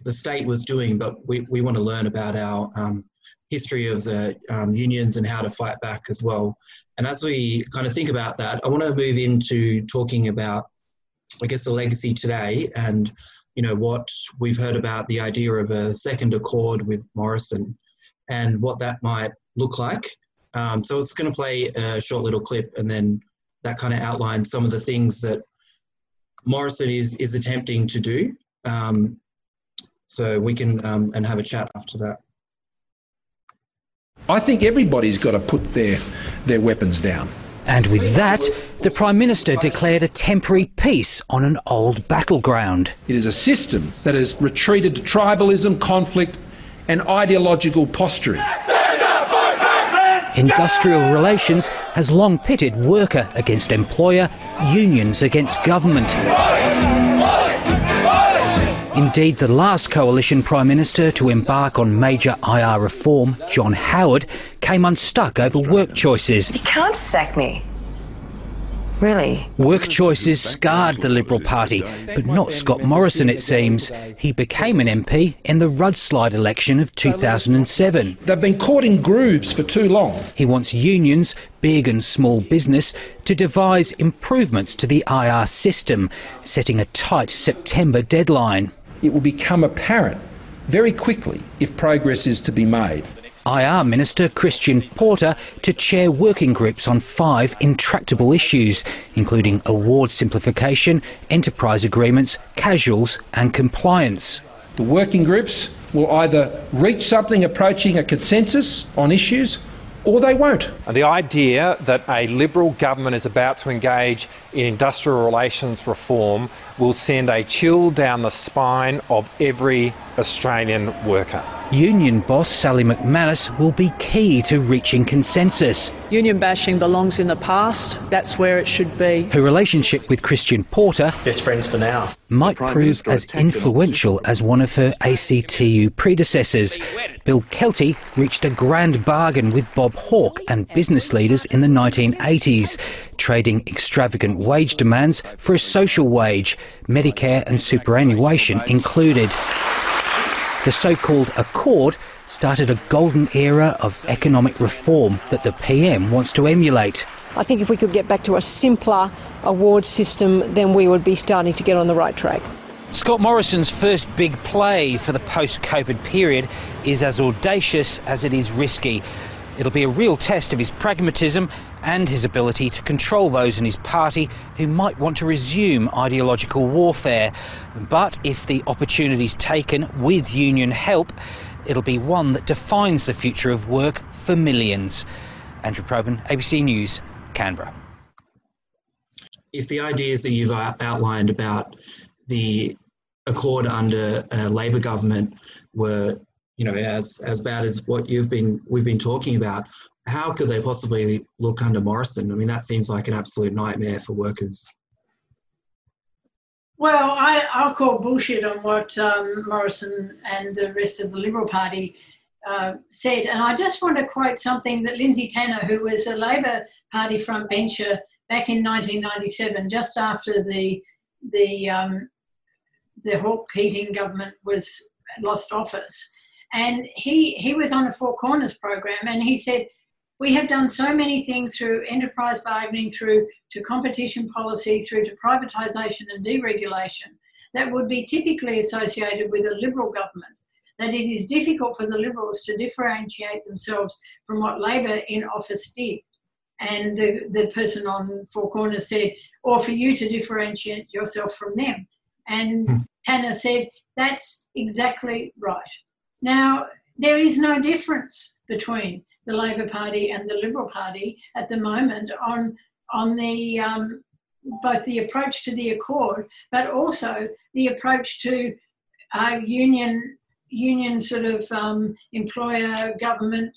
the 0.05 0.13
state 0.13 0.47
was 0.47 0.65
doing, 0.65 0.99
but 0.99 1.27
we, 1.27 1.41
we 1.51 1.61
want 1.61 1.77
to 1.77 1.83
learn 1.83 2.07
about 2.07 2.37
our 2.37 2.71
um, 2.77 3.05
history 3.53 3.87
of 3.87 4.03
the 4.03 4.35
um, 4.49 4.75
unions 4.75 5.19
and 5.19 5.27
how 5.27 5.43
to 5.43 5.51
fight 5.51 5.77
back 5.83 6.01
as 6.09 6.23
well. 6.23 6.57
And 6.97 7.07
as 7.07 7.23
we 7.23 7.65
kind 7.75 7.87
of 7.87 7.93
think 7.93 8.09
about 8.09 8.39
that, 8.39 8.65
I 8.65 8.69
want 8.69 8.83
to 8.83 8.95
move 8.95 9.19
into 9.19 9.85
talking 9.87 10.29
about, 10.29 10.65
I 11.43 11.47
guess, 11.47 11.65
the 11.65 11.73
legacy 11.73 12.15
today 12.15 12.71
and, 12.77 13.13
you 13.55 13.63
know, 13.63 13.75
what 13.75 14.09
we've 14.41 14.57
heard 14.57 14.77
about 14.77 15.07
the 15.09 15.21
idea 15.21 15.53
of 15.53 15.71
a 15.71 15.93
second 15.93 16.33
accord 16.33 16.87
with 16.87 17.07
Morrison 17.15 17.77
and 18.31 18.59
what 18.63 18.79
that 18.79 18.97
might 19.03 19.33
look 19.57 19.79
like. 19.79 20.07
Um, 20.55 20.83
so 20.83 20.99
it's 20.99 21.13
going 21.13 21.31
to 21.31 21.37
play 21.37 21.67
a 21.67 22.01
short 22.01 22.25
little 22.25 22.41
clip 22.41 22.73
and 22.79 22.91
then 22.91 23.21
that 23.65 23.77
kind 23.77 23.93
of 23.93 24.01
outlines 24.01 24.51
some 24.51 24.65
of 24.65 24.71
the 24.71 24.81
things 24.81 25.21
that 25.21 25.43
Morrison 26.47 26.89
is, 26.89 27.17
is 27.17 27.35
attempting 27.35 27.87
to 27.89 28.01
do. 28.01 28.35
Um, 28.65 29.21
so 30.07 30.41
we 30.41 30.55
can 30.55 30.85
um, 30.87 31.13
and 31.15 31.27
have 31.27 31.39
a 31.39 31.43
chat 31.43 31.71
after 31.77 31.99
that. 31.99 32.19
I 34.29 34.39
think 34.39 34.63
everybody's 34.63 35.19
got 35.19 35.33
to 35.33 35.41
put 35.41 35.75
their, 35.75 36.01
their 36.47 36.61
weapons 36.61 37.01
down. 37.01 37.29
And 37.67 37.87
with 37.89 38.15
that, 38.15 38.43
the 38.81 38.91
Prime 38.91 39.19
Minister 39.19 39.57
declared 39.57 40.03
a 40.03 40.09
temporary 40.09 40.67
peace 40.77 41.23
on 41.31 41.45
an 41.45 41.59
old 41.67 42.07
battleground. 42.09 42.93
It 43.09 43.17
is 43.17 43.27
a 43.27 43.33
system 43.33 43.93
that 44.05 44.15
has 44.15 44.41
retreated 44.41 44.97
to 44.97 45.03
tribalism, 45.03 45.81
conflict, 45.81 46.39
and 46.89 47.03
ideological 47.03 47.87
posturing. 47.87 48.43
Industrial 50.37 51.13
relations 51.13 51.69
has 51.95 52.11
long 52.11 52.39
pitted 52.39 52.75
worker 52.77 53.29
against 53.35 53.71
employer, 53.71 54.31
unions 54.73 55.23
against 55.23 55.63
government. 55.63 56.17
Indeed, 59.03 59.39
the 59.39 59.49
last 59.49 59.91
coalition 59.91 60.45
Prime 60.45 60.69
Minister 60.69 61.11
to 61.11 61.29
embark 61.29 61.81
on 61.81 61.99
major 61.99 62.37
IR 62.47 62.79
reform, 62.79 63.37
John 63.51 63.73
Howard, 63.73 64.27
came 64.61 64.85
unstuck 64.85 65.41
over 65.41 65.59
work 65.59 65.93
choices. 65.93 66.49
You 66.55 66.61
can't 66.61 66.97
sack 66.97 67.37
me. 67.37 67.65
Really? 69.01 69.45
Work 69.59 69.89
choices 69.89 70.41
scarred 70.41 70.99
the 70.99 71.09
Liberal 71.09 71.41
Party, 71.41 71.83
but 72.07 72.27
not 72.27 72.53
Scott 72.53 72.85
Morrison, 72.85 73.29
it 73.29 73.43
seems. 73.43 73.91
He 74.17 74.31
became 74.31 74.79
an 74.79 74.87
MP 74.87 75.35
in 75.43 75.59
the 75.59 75.69
Ruddslide 75.69 76.35
election 76.35 76.79
of 76.79 76.95
2007. 76.95 78.19
They've 78.25 78.41
been 78.41 78.57
caught 78.61 78.85
in 78.85 79.03
grooves 79.03 79.53
for 79.53 79.65
too 79.65 79.89
long. 79.89 80.17
He 80.37 80.47
wants 80.47 80.73
unions, 80.73 81.35
big 81.61 81.89
and 81.89 82.05
small 82.05 82.41
business, 82.41 82.95
to 83.25 83.35
devise 83.35 83.91
improvements 83.93 84.77
to 84.77 84.87
the 84.87 85.03
IR 85.11 85.47
system, 85.47 86.09
setting 86.43 86.79
a 86.79 86.85
tight 86.85 87.31
September 87.31 88.03
deadline. 88.03 88.71
It 89.03 89.13
will 89.13 89.21
become 89.21 89.65
apparent 89.65 90.21
very 90.69 90.93
quickly 90.93 91.43
if 91.61 91.77
progress 91.77 92.27
is 92.27 92.41
to 92.41 92.53
be 92.53 92.65
made. 92.65 93.05
IR 93.45 93.83
Minister 93.83 94.29
Christian 94.29 94.83
Porter 94.95 95.35
to 95.63 95.73
chair 95.73 96.13
working 96.13 96.53
groups 96.53 96.87
on 96.87 97.01
five 97.01 97.57
intractable 97.61 98.33
issues, 98.33 98.85
including 99.17 99.61
award 99.67 100.13
simplification, 100.13 101.03
enterprise 101.29 101.85
agreements, 101.85 102.39
casuals, 102.55 103.19
and 103.35 103.53
compliance. 103.53 104.41
The 104.77 104.85
working 104.85 105.25
groups 105.25 105.71
will 105.93 106.11
either 106.13 106.65
reach 106.73 107.03
something 107.03 107.43
approaching 107.43 107.99
a 107.99 108.05
consensus 108.05 108.87
on 108.97 109.11
issues 109.11 109.59
or 110.05 110.21
they 110.21 110.35
won't. 110.35 110.71
And 110.87 110.97
the 110.97 111.05
idea 111.05 111.77
that 111.81 112.03
a 112.09 112.27
Liberal 112.29 112.71
government 112.73 113.15
is 113.15 113.27
about 113.27 113.59
to 113.59 113.71
engage 113.71 114.29
in 114.53 114.67
industrial 114.67 115.25
relations 115.25 115.87
reform 115.87 116.49
will 116.83 116.93
send 116.93 117.31
a 117.31 117.45
chill 117.45 117.93
down 117.93 118.23
the 118.23 118.29
spine 118.29 119.01
of 119.09 119.31
every 119.39 119.95
Australian 120.19 120.87
worker. 121.07 121.62
Union 121.73 122.21
boss 122.21 122.51
Sally 122.51 122.85
McManus 122.85 123.59
will 123.59 123.73
be 123.73 123.91
key 123.99 124.43
to 124.43 124.61
reaching 124.61 125.07
consensus. 125.07 125.91
Union 126.11 126.39
bashing 126.39 126.79
belongs 126.79 127.19
in 127.19 127.29
the 127.29 127.37
past. 127.37 128.11
That's 128.11 128.39
where 128.39 128.59
it 128.59 128.69
should 128.69 128.99
be. 128.99 129.23
Her 129.33 129.41
relationship 129.41 130.07
with 130.11 130.21
Christian 130.21 130.65
Porter, 130.65 131.15
best 131.25 131.41
friends 131.41 131.67
for 131.67 131.79
now, 131.79 132.13
might 132.29 132.57
prove 132.57 133.01
as 133.07 133.25
influential 133.33 134.21
as 134.27 134.43
one 134.43 134.61
of 134.61 134.75
her 134.75 134.93
ACTU 135.01 135.89
predecessors. 135.97 136.79
Bill 137.25 137.41
Kelty 137.41 137.97
reached 138.19 138.45
a 138.45 138.51
grand 138.51 139.03
bargain 139.07 139.51
with 139.51 139.67
Bob 139.75 139.95
Hawke 139.95 140.41
and 140.49 140.69
business 140.75 141.15
leaders 141.15 141.47
in 141.47 141.63
the 141.63 141.69
1980s, 141.69 142.79
trading 143.17 143.63
extravagant 143.67 144.39
wage 144.39 144.77
demands 144.77 145.23
for 145.39 145.55
a 145.55 145.59
social 145.59 146.09
wage, 146.09 146.59
Medicare 146.87 147.45
and 147.47 147.63
superannuation 147.63 148.61
included. 148.67 149.31
The 150.65 150.71
so 150.71 150.95
called 150.95 151.33
Accord 151.37 151.97
started 152.29 152.71
a 152.71 152.79
golden 152.89 153.29
era 153.35 153.77
of 153.81 154.05
economic 154.07 154.61
reform 154.61 155.19
that 155.31 155.43
the 155.43 155.51
PM 155.51 156.13
wants 156.13 156.33
to 156.35 156.47
emulate. 156.47 157.05
I 157.37 157.43
think 157.43 157.61
if 157.61 157.69
we 157.69 157.77
could 157.77 157.93
get 157.93 158.07
back 158.07 158.23
to 158.25 158.37
a 158.37 158.41
simpler 158.41 159.11
award 159.43 159.85
system, 159.85 160.55
then 160.55 160.73
we 160.73 160.87
would 160.87 161.03
be 161.03 161.17
starting 161.17 161.53
to 161.53 161.65
get 161.65 161.77
on 161.77 161.89
the 161.89 161.97
right 161.97 162.17
track. 162.17 162.41
Scott 162.93 163.21
Morrison's 163.21 163.71
first 163.71 164.07
big 164.15 164.37
play 164.45 164.99
for 164.99 165.11
the 165.11 165.19
post 165.21 165.63
COVID 165.63 166.05
period 166.05 166.49
is 166.85 167.03
as 167.03 167.19
audacious 167.19 167.99
as 168.01 168.23
it 168.23 168.33
is 168.33 168.53
risky. 168.53 169.03
It'll 169.59 169.73
be 169.73 169.83
a 169.83 169.89
real 169.89 170.17
test 170.17 170.53
of 170.53 170.59
his 170.59 170.71
pragmatism 170.71 171.51
and 171.83 172.09
his 172.09 172.25
ability 172.25 172.71
to 172.71 172.83
control 172.83 173.29
those 173.29 173.59
in 173.59 173.65
his 173.65 173.77
party 173.77 174.31
who 174.57 174.67
might 174.67 174.99
want 174.99 175.19
to 175.19 175.27
resume 175.27 175.91
ideological 175.91 176.67
warfare. 176.67 177.33
But 177.91 178.17
if 178.25 178.47
the 178.47 178.63
opportunity's 178.67 179.37
taken 179.37 179.89
with 180.03 180.35
union 180.35 180.71
help, 180.71 181.13
it'll 181.67 181.83
be 181.83 181.99
one 181.99 182.33
that 182.33 182.47
defines 182.47 183.05
the 183.05 183.15
future 183.15 183.51
of 183.51 183.69
work 183.69 184.03
for 184.13 184.35
millions. 184.35 185.05
Andrew 185.65 185.85
Probyn, 185.85 186.27
ABC 186.29 186.63
News, 186.65 187.03
Canberra. 187.35 187.75
If 189.53 189.69
the 189.69 189.81
ideas 189.81 190.23
that 190.23 190.31
you've 190.31 190.51
uh, 190.51 190.75
outlined 190.81 191.29
about 191.29 191.77
the 192.27 192.77
accord 193.27 193.67
under 193.67 194.25
a 194.31 194.49
Labor 194.49 194.81
government 194.81 195.35
were 195.75 196.19
you 196.63 196.71
know, 196.71 196.79
as 196.79 197.21
as 197.27 197.41
bad 197.41 197.65
as 197.65 197.83
what 197.89 198.09
you've 198.09 198.31
been 198.31 198.61
we've 198.69 198.85
been 198.85 198.99
talking 198.99 199.35
about, 199.35 199.65
how 200.07 200.33
could 200.33 200.49
they 200.49 200.63
possibly 200.63 201.27
look 201.41 201.61
under 201.61 201.81
Morrison? 201.81 202.31
I 202.31 202.37
mean, 202.37 202.47
that 202.47 202.63
seems 202.63 202.89
like 202.89 203.09
an 203.09 203.15
absolute 203.15 203.53
nightmare 203.53 203.99
for 203.99 204.13
workers. 204.13 204.65
Well, 206.77 207.17
I, 207.19 207.49
I'll 207.53 207.75
call 207.75 207.99
bullshit 207.99 208.45
on 208.45 208.59
what 208.63 208.97
um, 208.97 209.45
Morrison 209.49 210.21
and 210.25 210.55
the 210.55 210.73
rest 210.73 211.01
of 211.01 211.11
the 211.11 211.19
Liberal 211.19 211.49
Party 211.49 211.97
uh, 212.47 212.75
said. 212.91 213.27
And 213.27 213.43
I 213.43 213.57
just 213.57 213.83
want 213.83 213.97
to 213.97 214.07
quote 214.07 214.39
something 214.39 214.85
that 214.85 214.99
Lindsay 214.99 215.27
Tanner, 215.27 215.67
who 215.67 215.83
was 215.83 216.07
a 216.07 216.15
Labor 216.15 216.65
Party 216.93 217.19
frontbencher 217.19 217.99
back 218.29 218.49
in 218.49 218.63
1997, 218.63 219.69
just 219.69 219.99
after 219.99 220.45
the 220.45 220.81
the 221.33 221.69
um, 221.69 222.09
the 223.03 223.19
Hawke 223.19 223.51
Keating 223.53 223.93
government 223.93 224.37
was 224.45 224.81
lost 225.21 225.53
office, 225.53 226.09
and 226.53 226.89
he, 226.95 227.35
he 227.35 227.55
was 227.55 227.73
on 227.73 227.87
a 227.87 227.93
Four 227.93 228.15
Corners 228.17 228.59
program 228.59 229.07
and 229.07 229.23
he 229.23 229.37
said, 229.37 229.67
we 230.19 230.35
have 230.35 230.49
done 230.49 230.69
so 230.69 230.95
many 230.95 231.25
things 231.25 231.57
through 231.57 231.85
enterprise 231.89 232.43
bargaining, 232.43 232.91
through 232.91 233.27
to 233.51 233.61
competition 233.63 234.29
policy, 234.29 234.81
through 234.83 235.05
to 235.05 235.17
privatisation 235.17 236.07
and 236.15 236.25
deregulation 236.25 237.11
that 237.55 237.71
would 237.71 237.89
be 237.89 238.05
typically 238.05 238.61
associated 238.61 239.31
with 239.31 239.47
a 239.47 239.57
Liberal 239.57 239.91
government. 239.91 240.35
That 240.79 240.95
it 240.95 241.09
is 241.09 241.27
difficult 241.27 241.77
for 241.77 241.87
the 241.87 241.99
Liberals 241.99 242.43
to 242.45 242.57
differentiate 242.57 243.45
themselves 243.47 243.99
from 244.27 244.41
what 244.41 244.61
Labor 244.61 245.03
in 245.09 245.25
office 245.25 245.71
did. 245.73 246.01
And 246.61 246.97
the, 246.97 247.23
the 247.31 247.49
person 247.49 247.87
on 247.87 248.25
Four 248.27 248.51
Corners 248.51 248.89
said, 248.89 249.13
or 249.43 249.61
for 249.61 249.73
you 249.73 249.97
to 249.97 250.09
differentiate 250.09 250.93
yourself 250.93 251.35
from 251.35 251.57
them. 251.57 251.87
And 252.29 252.69
hmm. 252.69 252.77
Tanner 253.05 253.35
said, 253.35 253.69
that's 253.97 254.47
exactly 254.55 255.35
right. 255.39 255.61
Now, 256.23 256.67
there 256.97 257.19
is 257.19 257.39
no 257.39 257.61
difference 257.61 258.37
between 258.49 259.05
the 259.27 259.37
Labor 259.37 259.69
Party 259.69 260.11
and 260.11 260.29
the 260.29 260.39
Liberal 260.43 260.69
Party 260.69 261.19
at 261.37 261.49
the 261.49 261.57
moment 261.57 262.11
on, 262.27 262.57
on 262.93 263.17
the, 263.17 263.61
um, 263.61 264.03
both 264.63 264.85
the 264.85 265.01
approach 265.01 265.45
to 265.45 265.55
the 265.55 265.71
Accord, 265.71 266.29
but 266.51 266.71
also 266.71 267.29
the 267.55 267.69
approach 267.69 268.21
to 268.23 268.55
uh, 269.15 269.41
union, 269.45 270.17
union 270.49 271.01
sort 271.01 271.25
of 271.25 271.45
um, 271.53 271.95
employer 272.13 272.95
government 273.01 273.53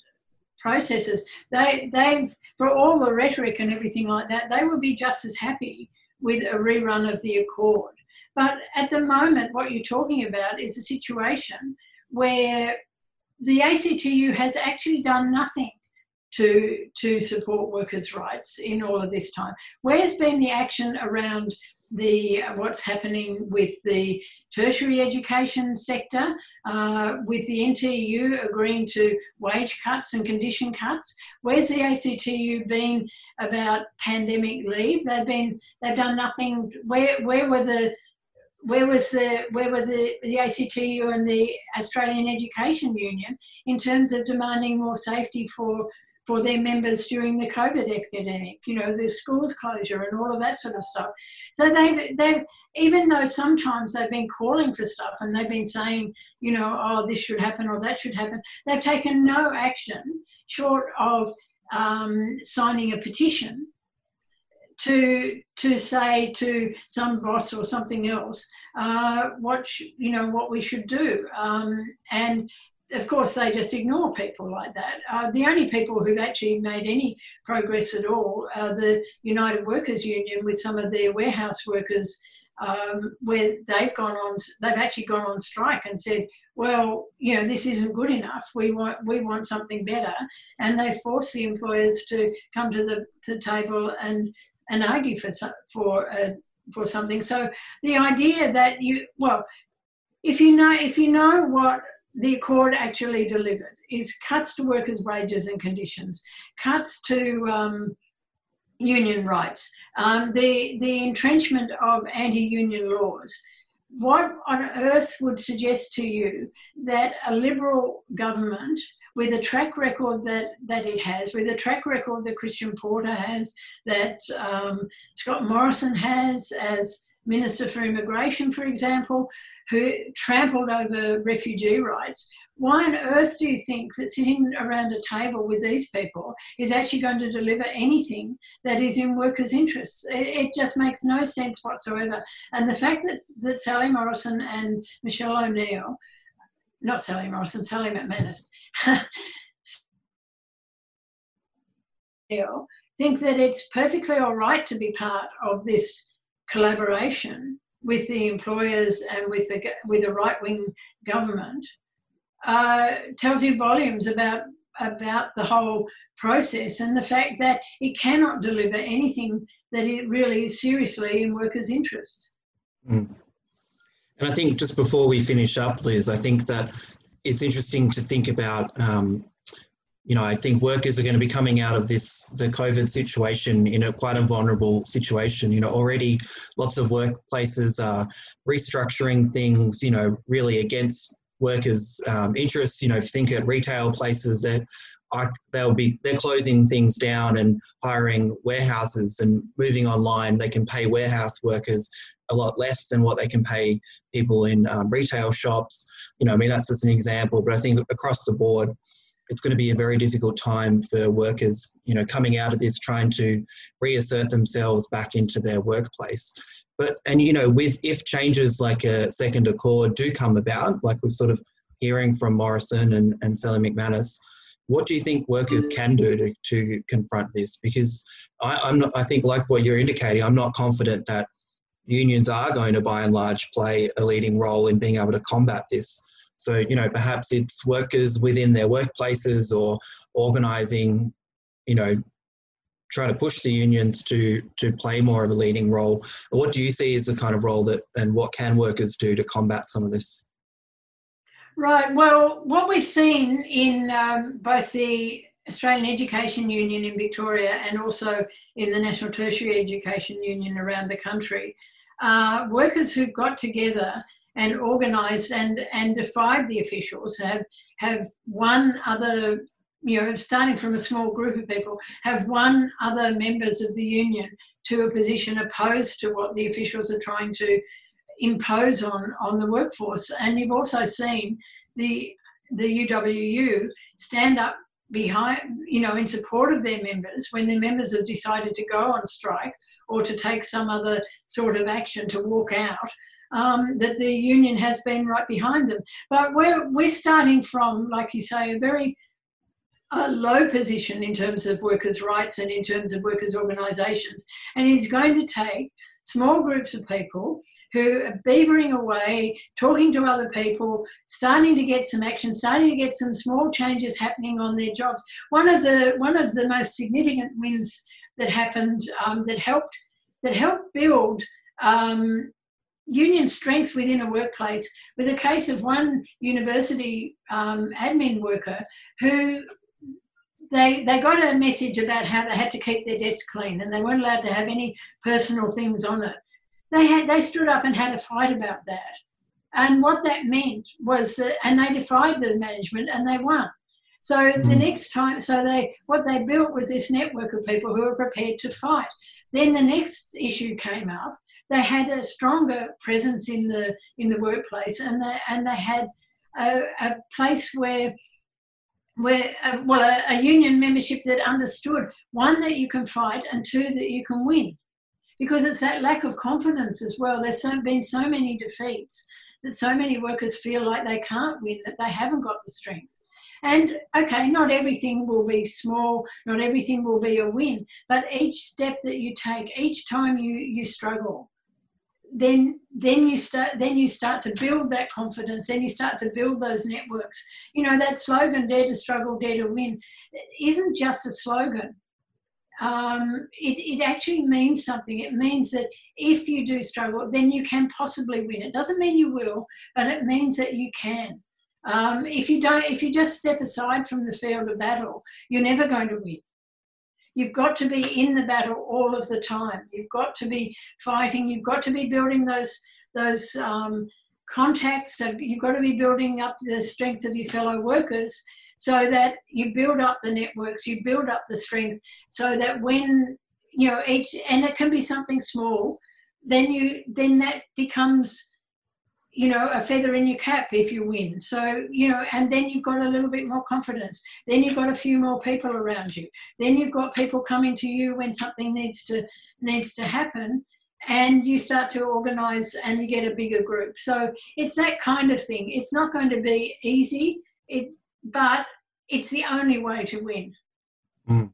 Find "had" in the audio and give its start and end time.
332.35-332.51, 336.85-337.09, 337.75-337.93, 351.61-351.89, 355.55-355.87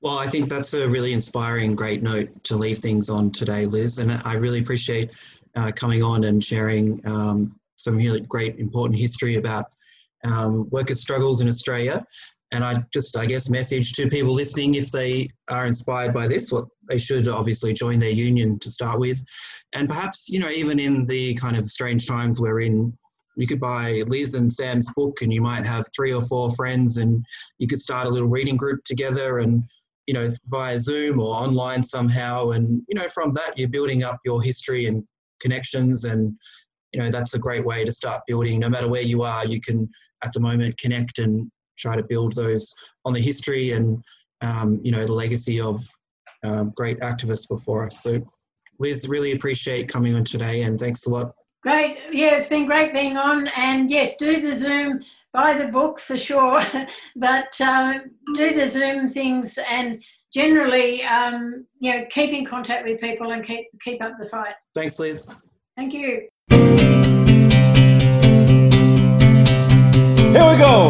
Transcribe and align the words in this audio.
Well, 0.00 0.18
I 0.18 0.26
think 0.26 0.50
that's 0.50 0.74
a 0.74 0.86
really 0.86 1.14
inspiring, 1.14 1.74
great 1.74 2.02
note 2.02 2.44
to 2.44 2.56
leave 2.56 2.78
things 2.78 3.08
on 3.08 3.30
today, 3.30 3.64
Liz. 3.64 4.00
And 4.00 4.12
I 4.26 4.34
really 4.34 4.60
appreciate 4.60 5.12
uh, 5.56 5.72
coming 5.74 6.02
on 6.02 6.24
and 6.24 6.42
sharing 6.42 7.00
um, 7.06 7.58
some 7.76 7.96
really 7.96 8.20
great, 8.20 8.58
important 8.58 8.98
history 8.98 9.36
about 9.36 9.66
um, 10.24 10.68
workers' 10.70 11.00
struggles 11.00 11.40
in 11.40 11.48
Australia. 11.48 12.02
And 12.52 12.62
I 12.64 12.76
just, 12.92 13.16
I 13.16 13.26
guess, 13.26 13.50
message 13.50 13.94
to 13.94 14.08
people 14.08 14.32
listening 14.32 14.74
if 14.74 14.90
they 14.92 15.28
are 15.50 15.66
inspired 15.66 16.14
by 16.14 16.28
this, 16.28 16.52
what 16.52 16.66
they 16.88 16.98
should 16.98 17.26
obviously 17.26 17.72
join 17.72 17.98
their 17.98 18.10
union 18.10 18.58
to 18.60 18.70
start 18.70 19.00
with. 19.00 19.22
And 19.72 19.88
perhaps, 19.88 20.28
you 20.28 20.38
know, 20.38 20.50
even 20.50 20.78
in 20.78 21.04
the 21.06 21.34
kind 21.34 21.56
of 21.56 21.68
strange 21.68 22.06
times 22.06 22.40
we're 22.40 22.60
in, 22.60 22.96
you 23.36 23.48
could 23.48 23.60
buy 23.60 24.04
Liz 24.06 24.34
and 24.34 24.52
Sam's 24.52 24.92
book 24.94 25.22
and 25.22 25.32
you 25.32 25.42
might 25.42 25.66
have 25.66 25.86
three 25.94 26.12
or 26.12 26.22
four 26.22 26.54
friends 26.54 26.98
and 26.98 27.24
you 27.58 27.66
could 27.66 27.80
start 27.80 28.06
a 28.06 28.10
little 28.10 28.28
reading 28.28 28.56
group 28.56 28.84
together 28.84 29.40
and 29.40 29.64
you 30.06 30.14
know 30.14 30.28
via 30.48 30.78
zoom 30.78 31.20
or 31.20 31.34
online 31.34 31.82
somehow 31.82 32.50
and 32.50 32.82
you 32.88 32.94
know 32.94 33.08
from 33.08 33.32
that 33.32 33.54
you're 33.56 33.68
building 33.68 34.04
up 34.04 34.20
your 34.24 34.42
history 34.42 34.86
and 34.86 35.02
connections 35.40 36.04
and 36.04 36.36
you 36.92 37.00
know 37.00 37.10
that's 37.10 37.34
a 37.34 37.38
great 37.38 37.64
way 37.64 37.84
to 37.84 37.92
start 37.92 38.22
building. 38.26 38.60
No 38.60 38.68
matter 38.68 38.88
where 38.88 39.02
you 39.02 39.22
are 39.22 39.46
you 39.46 39.60
can 39.60 39.88
at 40.24 40.32
the 40.32 40.40
moment 40.40 40.78
connect 40.78 41.18
and 41.18 41.50
try 41.76 41.96
to 41.96 42.04
build 42.04 42.34
those 42.36 42.72
on 43.04 43.12
the 43.12 43.20
history 43.20 43.72
and 43.72 44.02
um, 44.40 44.80
you 44.82 44.92
know 44.92 45.04
the 45.04 45.12
legacy 45.12 45.60
of 45.60 45.84
um, 46.44 46.72
great 46.76 47.00
activists 47.00 47.48
before 47.48 47.86
us. 47.86 48.02
So 48.02 48.20
liz 48.78 49.08
really 49.08 49.32
appreciate 49.32 49.88
coming 49.88 50.14
on 50.14 50.24
today 50.24 50.62
and 50.62 50.78
thanks 50.78 51.06
a 51.06 51.10
lot. 51.10 51.32
Great. 51.62 52.00
Yeah 52.12 52.36
it's 52.36 52.48
been 52.48 52.66
great 52.66 52.92
being 52.92 53.16
on. 53.16 53.48
And 53.48 53.90
yes 53.90 54.16
do 54.16 54.40
the 54.40 54.56
zoom 54.56 55.00
buy 55.32 55.54
the 55.54 55.66
book 55.66 55.98
for 55.98 56.16
sure 56.16 56.62
but 57.16 57.60
uh, 57.60 57.98
do 58.34 58.54
the 58.54 58.68
zoom 58.68 59.08
things 59.08 59.58
and 59.68 60.02
generally, 60.34 61.02
um, 61.04 61.64
you 61.78 61.92
know, 61.92 62.04
keep 62.10 62.32
in 62.32 62.44
contact 62.44 62.86
with 62.86 63.00
people 63.00 63.30
and 63.30 63.44
keep 63.44 63.66
keep 63.80 64.02
up 64.02 64.14
the 64.18 64.28
fight. 64.28 64.54
Thanks, 64.74 64.98
Liz. 64.98 65.28
Thank 65.76 65.94
you. 65.94 66.28
Here 70.34 70.50
we 70.50 70.56
go. 70.58 70.88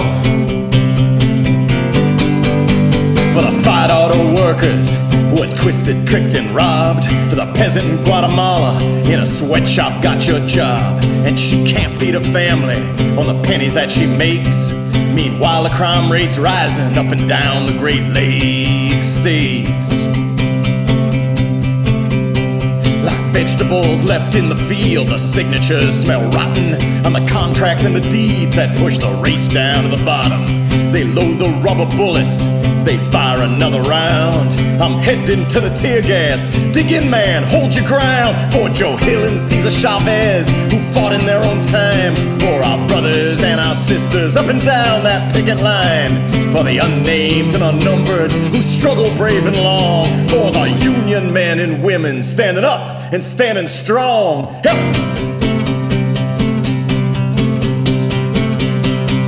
For 3.34 3.42
the 3.42 3.60
fight 3.62 3.90
auto 3.90 4.34
workers 4.34 4.96
who 5.30 5.42
are 5.42 5.56
twisted, 5.56 6.06
tricked, 6.06 6.34
and 6.34 6.54
robbed. 6.54 7.04
To 7.30 7.36
the 7.36 7.52
peasant 7.54 7.84
in 7.84 8.02
Guatemala 8.04 8.82
in 8.82 9.20
a 9.20 9.26
sweatshop 9.26 10.02
got 10.02 10.26
your 10.26 10.40
job. 10.46 11.04
And 11.04 11.38
she 11.38 11.66
can't 11.66 11.98
feed 11.98 12.14
her 12.14 12.20
family 12.20 12.80
on 13.18 13.26
the 13.26 13.42
pennies 13.42 13.74
that 13.74 13.90
she 13.90 14.06
makes. 14.06 14.83
Meanwhile, 15.14 15.64
the 15.64 15.70
crime 15.70 16.10
rate's 16.10 16.38
rising 16.38 16.96
up 16.98 17.12
and 17.12 17.28
down 17.28 17.66
the 17.66 17.72
Great 17.78 18.02
Lakes 18.12 19.06
states. 19.06 19.90
Like 23.04 23.32
vegetables 23.32 24.02
left 24.04 24.34
in 24.34 24.48
the 24.48 24.56
field, 24.68 25.08
the 25.08 25.18
signatures 25.18 26.00
smell 26.00 26.30
rotten 26.30 26.74
on 27.06 27.12
the 27.12 27.26
contracts 27.28 27.84
and 27.84 27.94
the 27.94 28.08
deeds 28.08 28.54
that 28.56 28.76
push 28.78 28.98
the 28.98 29.10
race 29.22 29.48
down 29.48 29.84
to 29.84 29.96
the 29.96 30.04
bottom. 30.04 30.63
As 30.74 30.92
they 30.92 31.04
load 31.04 31.38
the 31.38 31.50
rubber 31.64 31.86
bullets 31.96 32.44
they 32.84 32.98
fire 33.10 33.42
another 33.42 33.80
round. 33.82 34.52
I'm 34.80 35.00
heading 35.00 35.48
to 35.48 35.60
the 35.60 35.74
tear 35.74 36.02
gas. 36.02 36.42
Dig 36.74 36.92
in, 36.92 37.08
man, 37.08 37.42
hold 37.44 37.74
your 37.74 37.86
ground. 37.86 38.36
For 38.52 38.68
Joe 38.68 38.96
Hill 38.96 39.24
and 39.24 39.40
Cesar 39.40 39.70
Chavez, 39.70 40.48
who 40.70 40.78
fought 40.92 41.12
in 41.12 41.24
their 41.24 41.42
own 41.42 41.62
time. 41.62 42.14
For 42.40 42.62
our 42.62 42.86
brothers 42.86 43.42
and 43.42 43.58
our 43.58 43.74
sisters 43.74 44.36
up 44.36 44.46
and 44.46 44.60
down 44.62 45.02
that 45.04 45.32
picket 45.32 45.58
line. 45.58 46.30
For 46.52 46.62
the 46.62 46.78
unnamed 46.78 47.54
and 47.54 47.64
unnumbered 47.64 48.32
who 48.32 48.60
struggle 48.60 49.14
brave 49.16 49.46
and 49.46 49.56
long. 49.56 50.06
For 50.28 50.50
the 50.50 50.68
union 50.82 51.32
men 51.32 51.60
and 51.60 51.82
women 51.82 52.22
standing 52.22 52.64
up 52.64 53.12
and 53.12 53.24
standing 53.24 53.68
strong. 53.68 54.52
Help! 54.62 54.94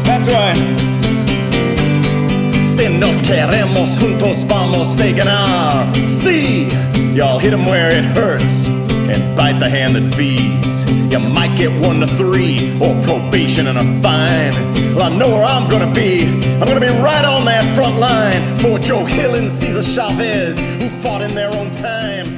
That's 0.05 0.29
right. 0.31 0.86
Si 2.77 2.91
nos 2.91 3.23
queremos 3.23 3.99
juntos 3.99 4.45
vamos 4.47 5.01
a 5.01 5.11
ganar. 5.13 5.87
See, 6.07 6.69
y'all 7.15 7.39
hit 7.39 7.55
'em 7.55 7.65
where 7.65 7.89
it 7.89 8.05
hurts 8.15 8.67
and 9.09 9.35
bite 9.35 9.59
the 9.59 9.69
hand 9.69 9.97
that 9.97 10.15
feeds. 10.15 10.85
You 11.11 11.19
might 11.21 11.57
get 11.57 11.71
one 11.81 12.01
to 12.01 12.07
three 12.07 12.71
or 12.79 12.95
probation 13.03 13.69
and 13.69 13.79
a 13.79 13.85
fine. 14.03 14.53
Well, 14.95 15.11
I 15.11 15.17
know 15.17 15.29
where 15.29 15.45
I'm 15.45 15.67
gonna 15.69 15.91
be. 15.91 16.27
I'm 16.61 16.67
gonna 16.67 16.81
be 16.81 16.93
right 17.01 17.25
on 17.25 17.47
that 17.47 17.65
front 17.75 17.99
line 17.99 18.59
for 18.59 18.79
Joe 18.79 19.07
Hill 19.07 19.37
and 19.37 19.51
Cesar 19.51 19.83
Chavez, 19.83 20.59
who 20.79 20.91
fought 21.01 21.23
in 21.23 21.35
their 21.35 21.51
own 21.57 21.71
time. 21.71 22.36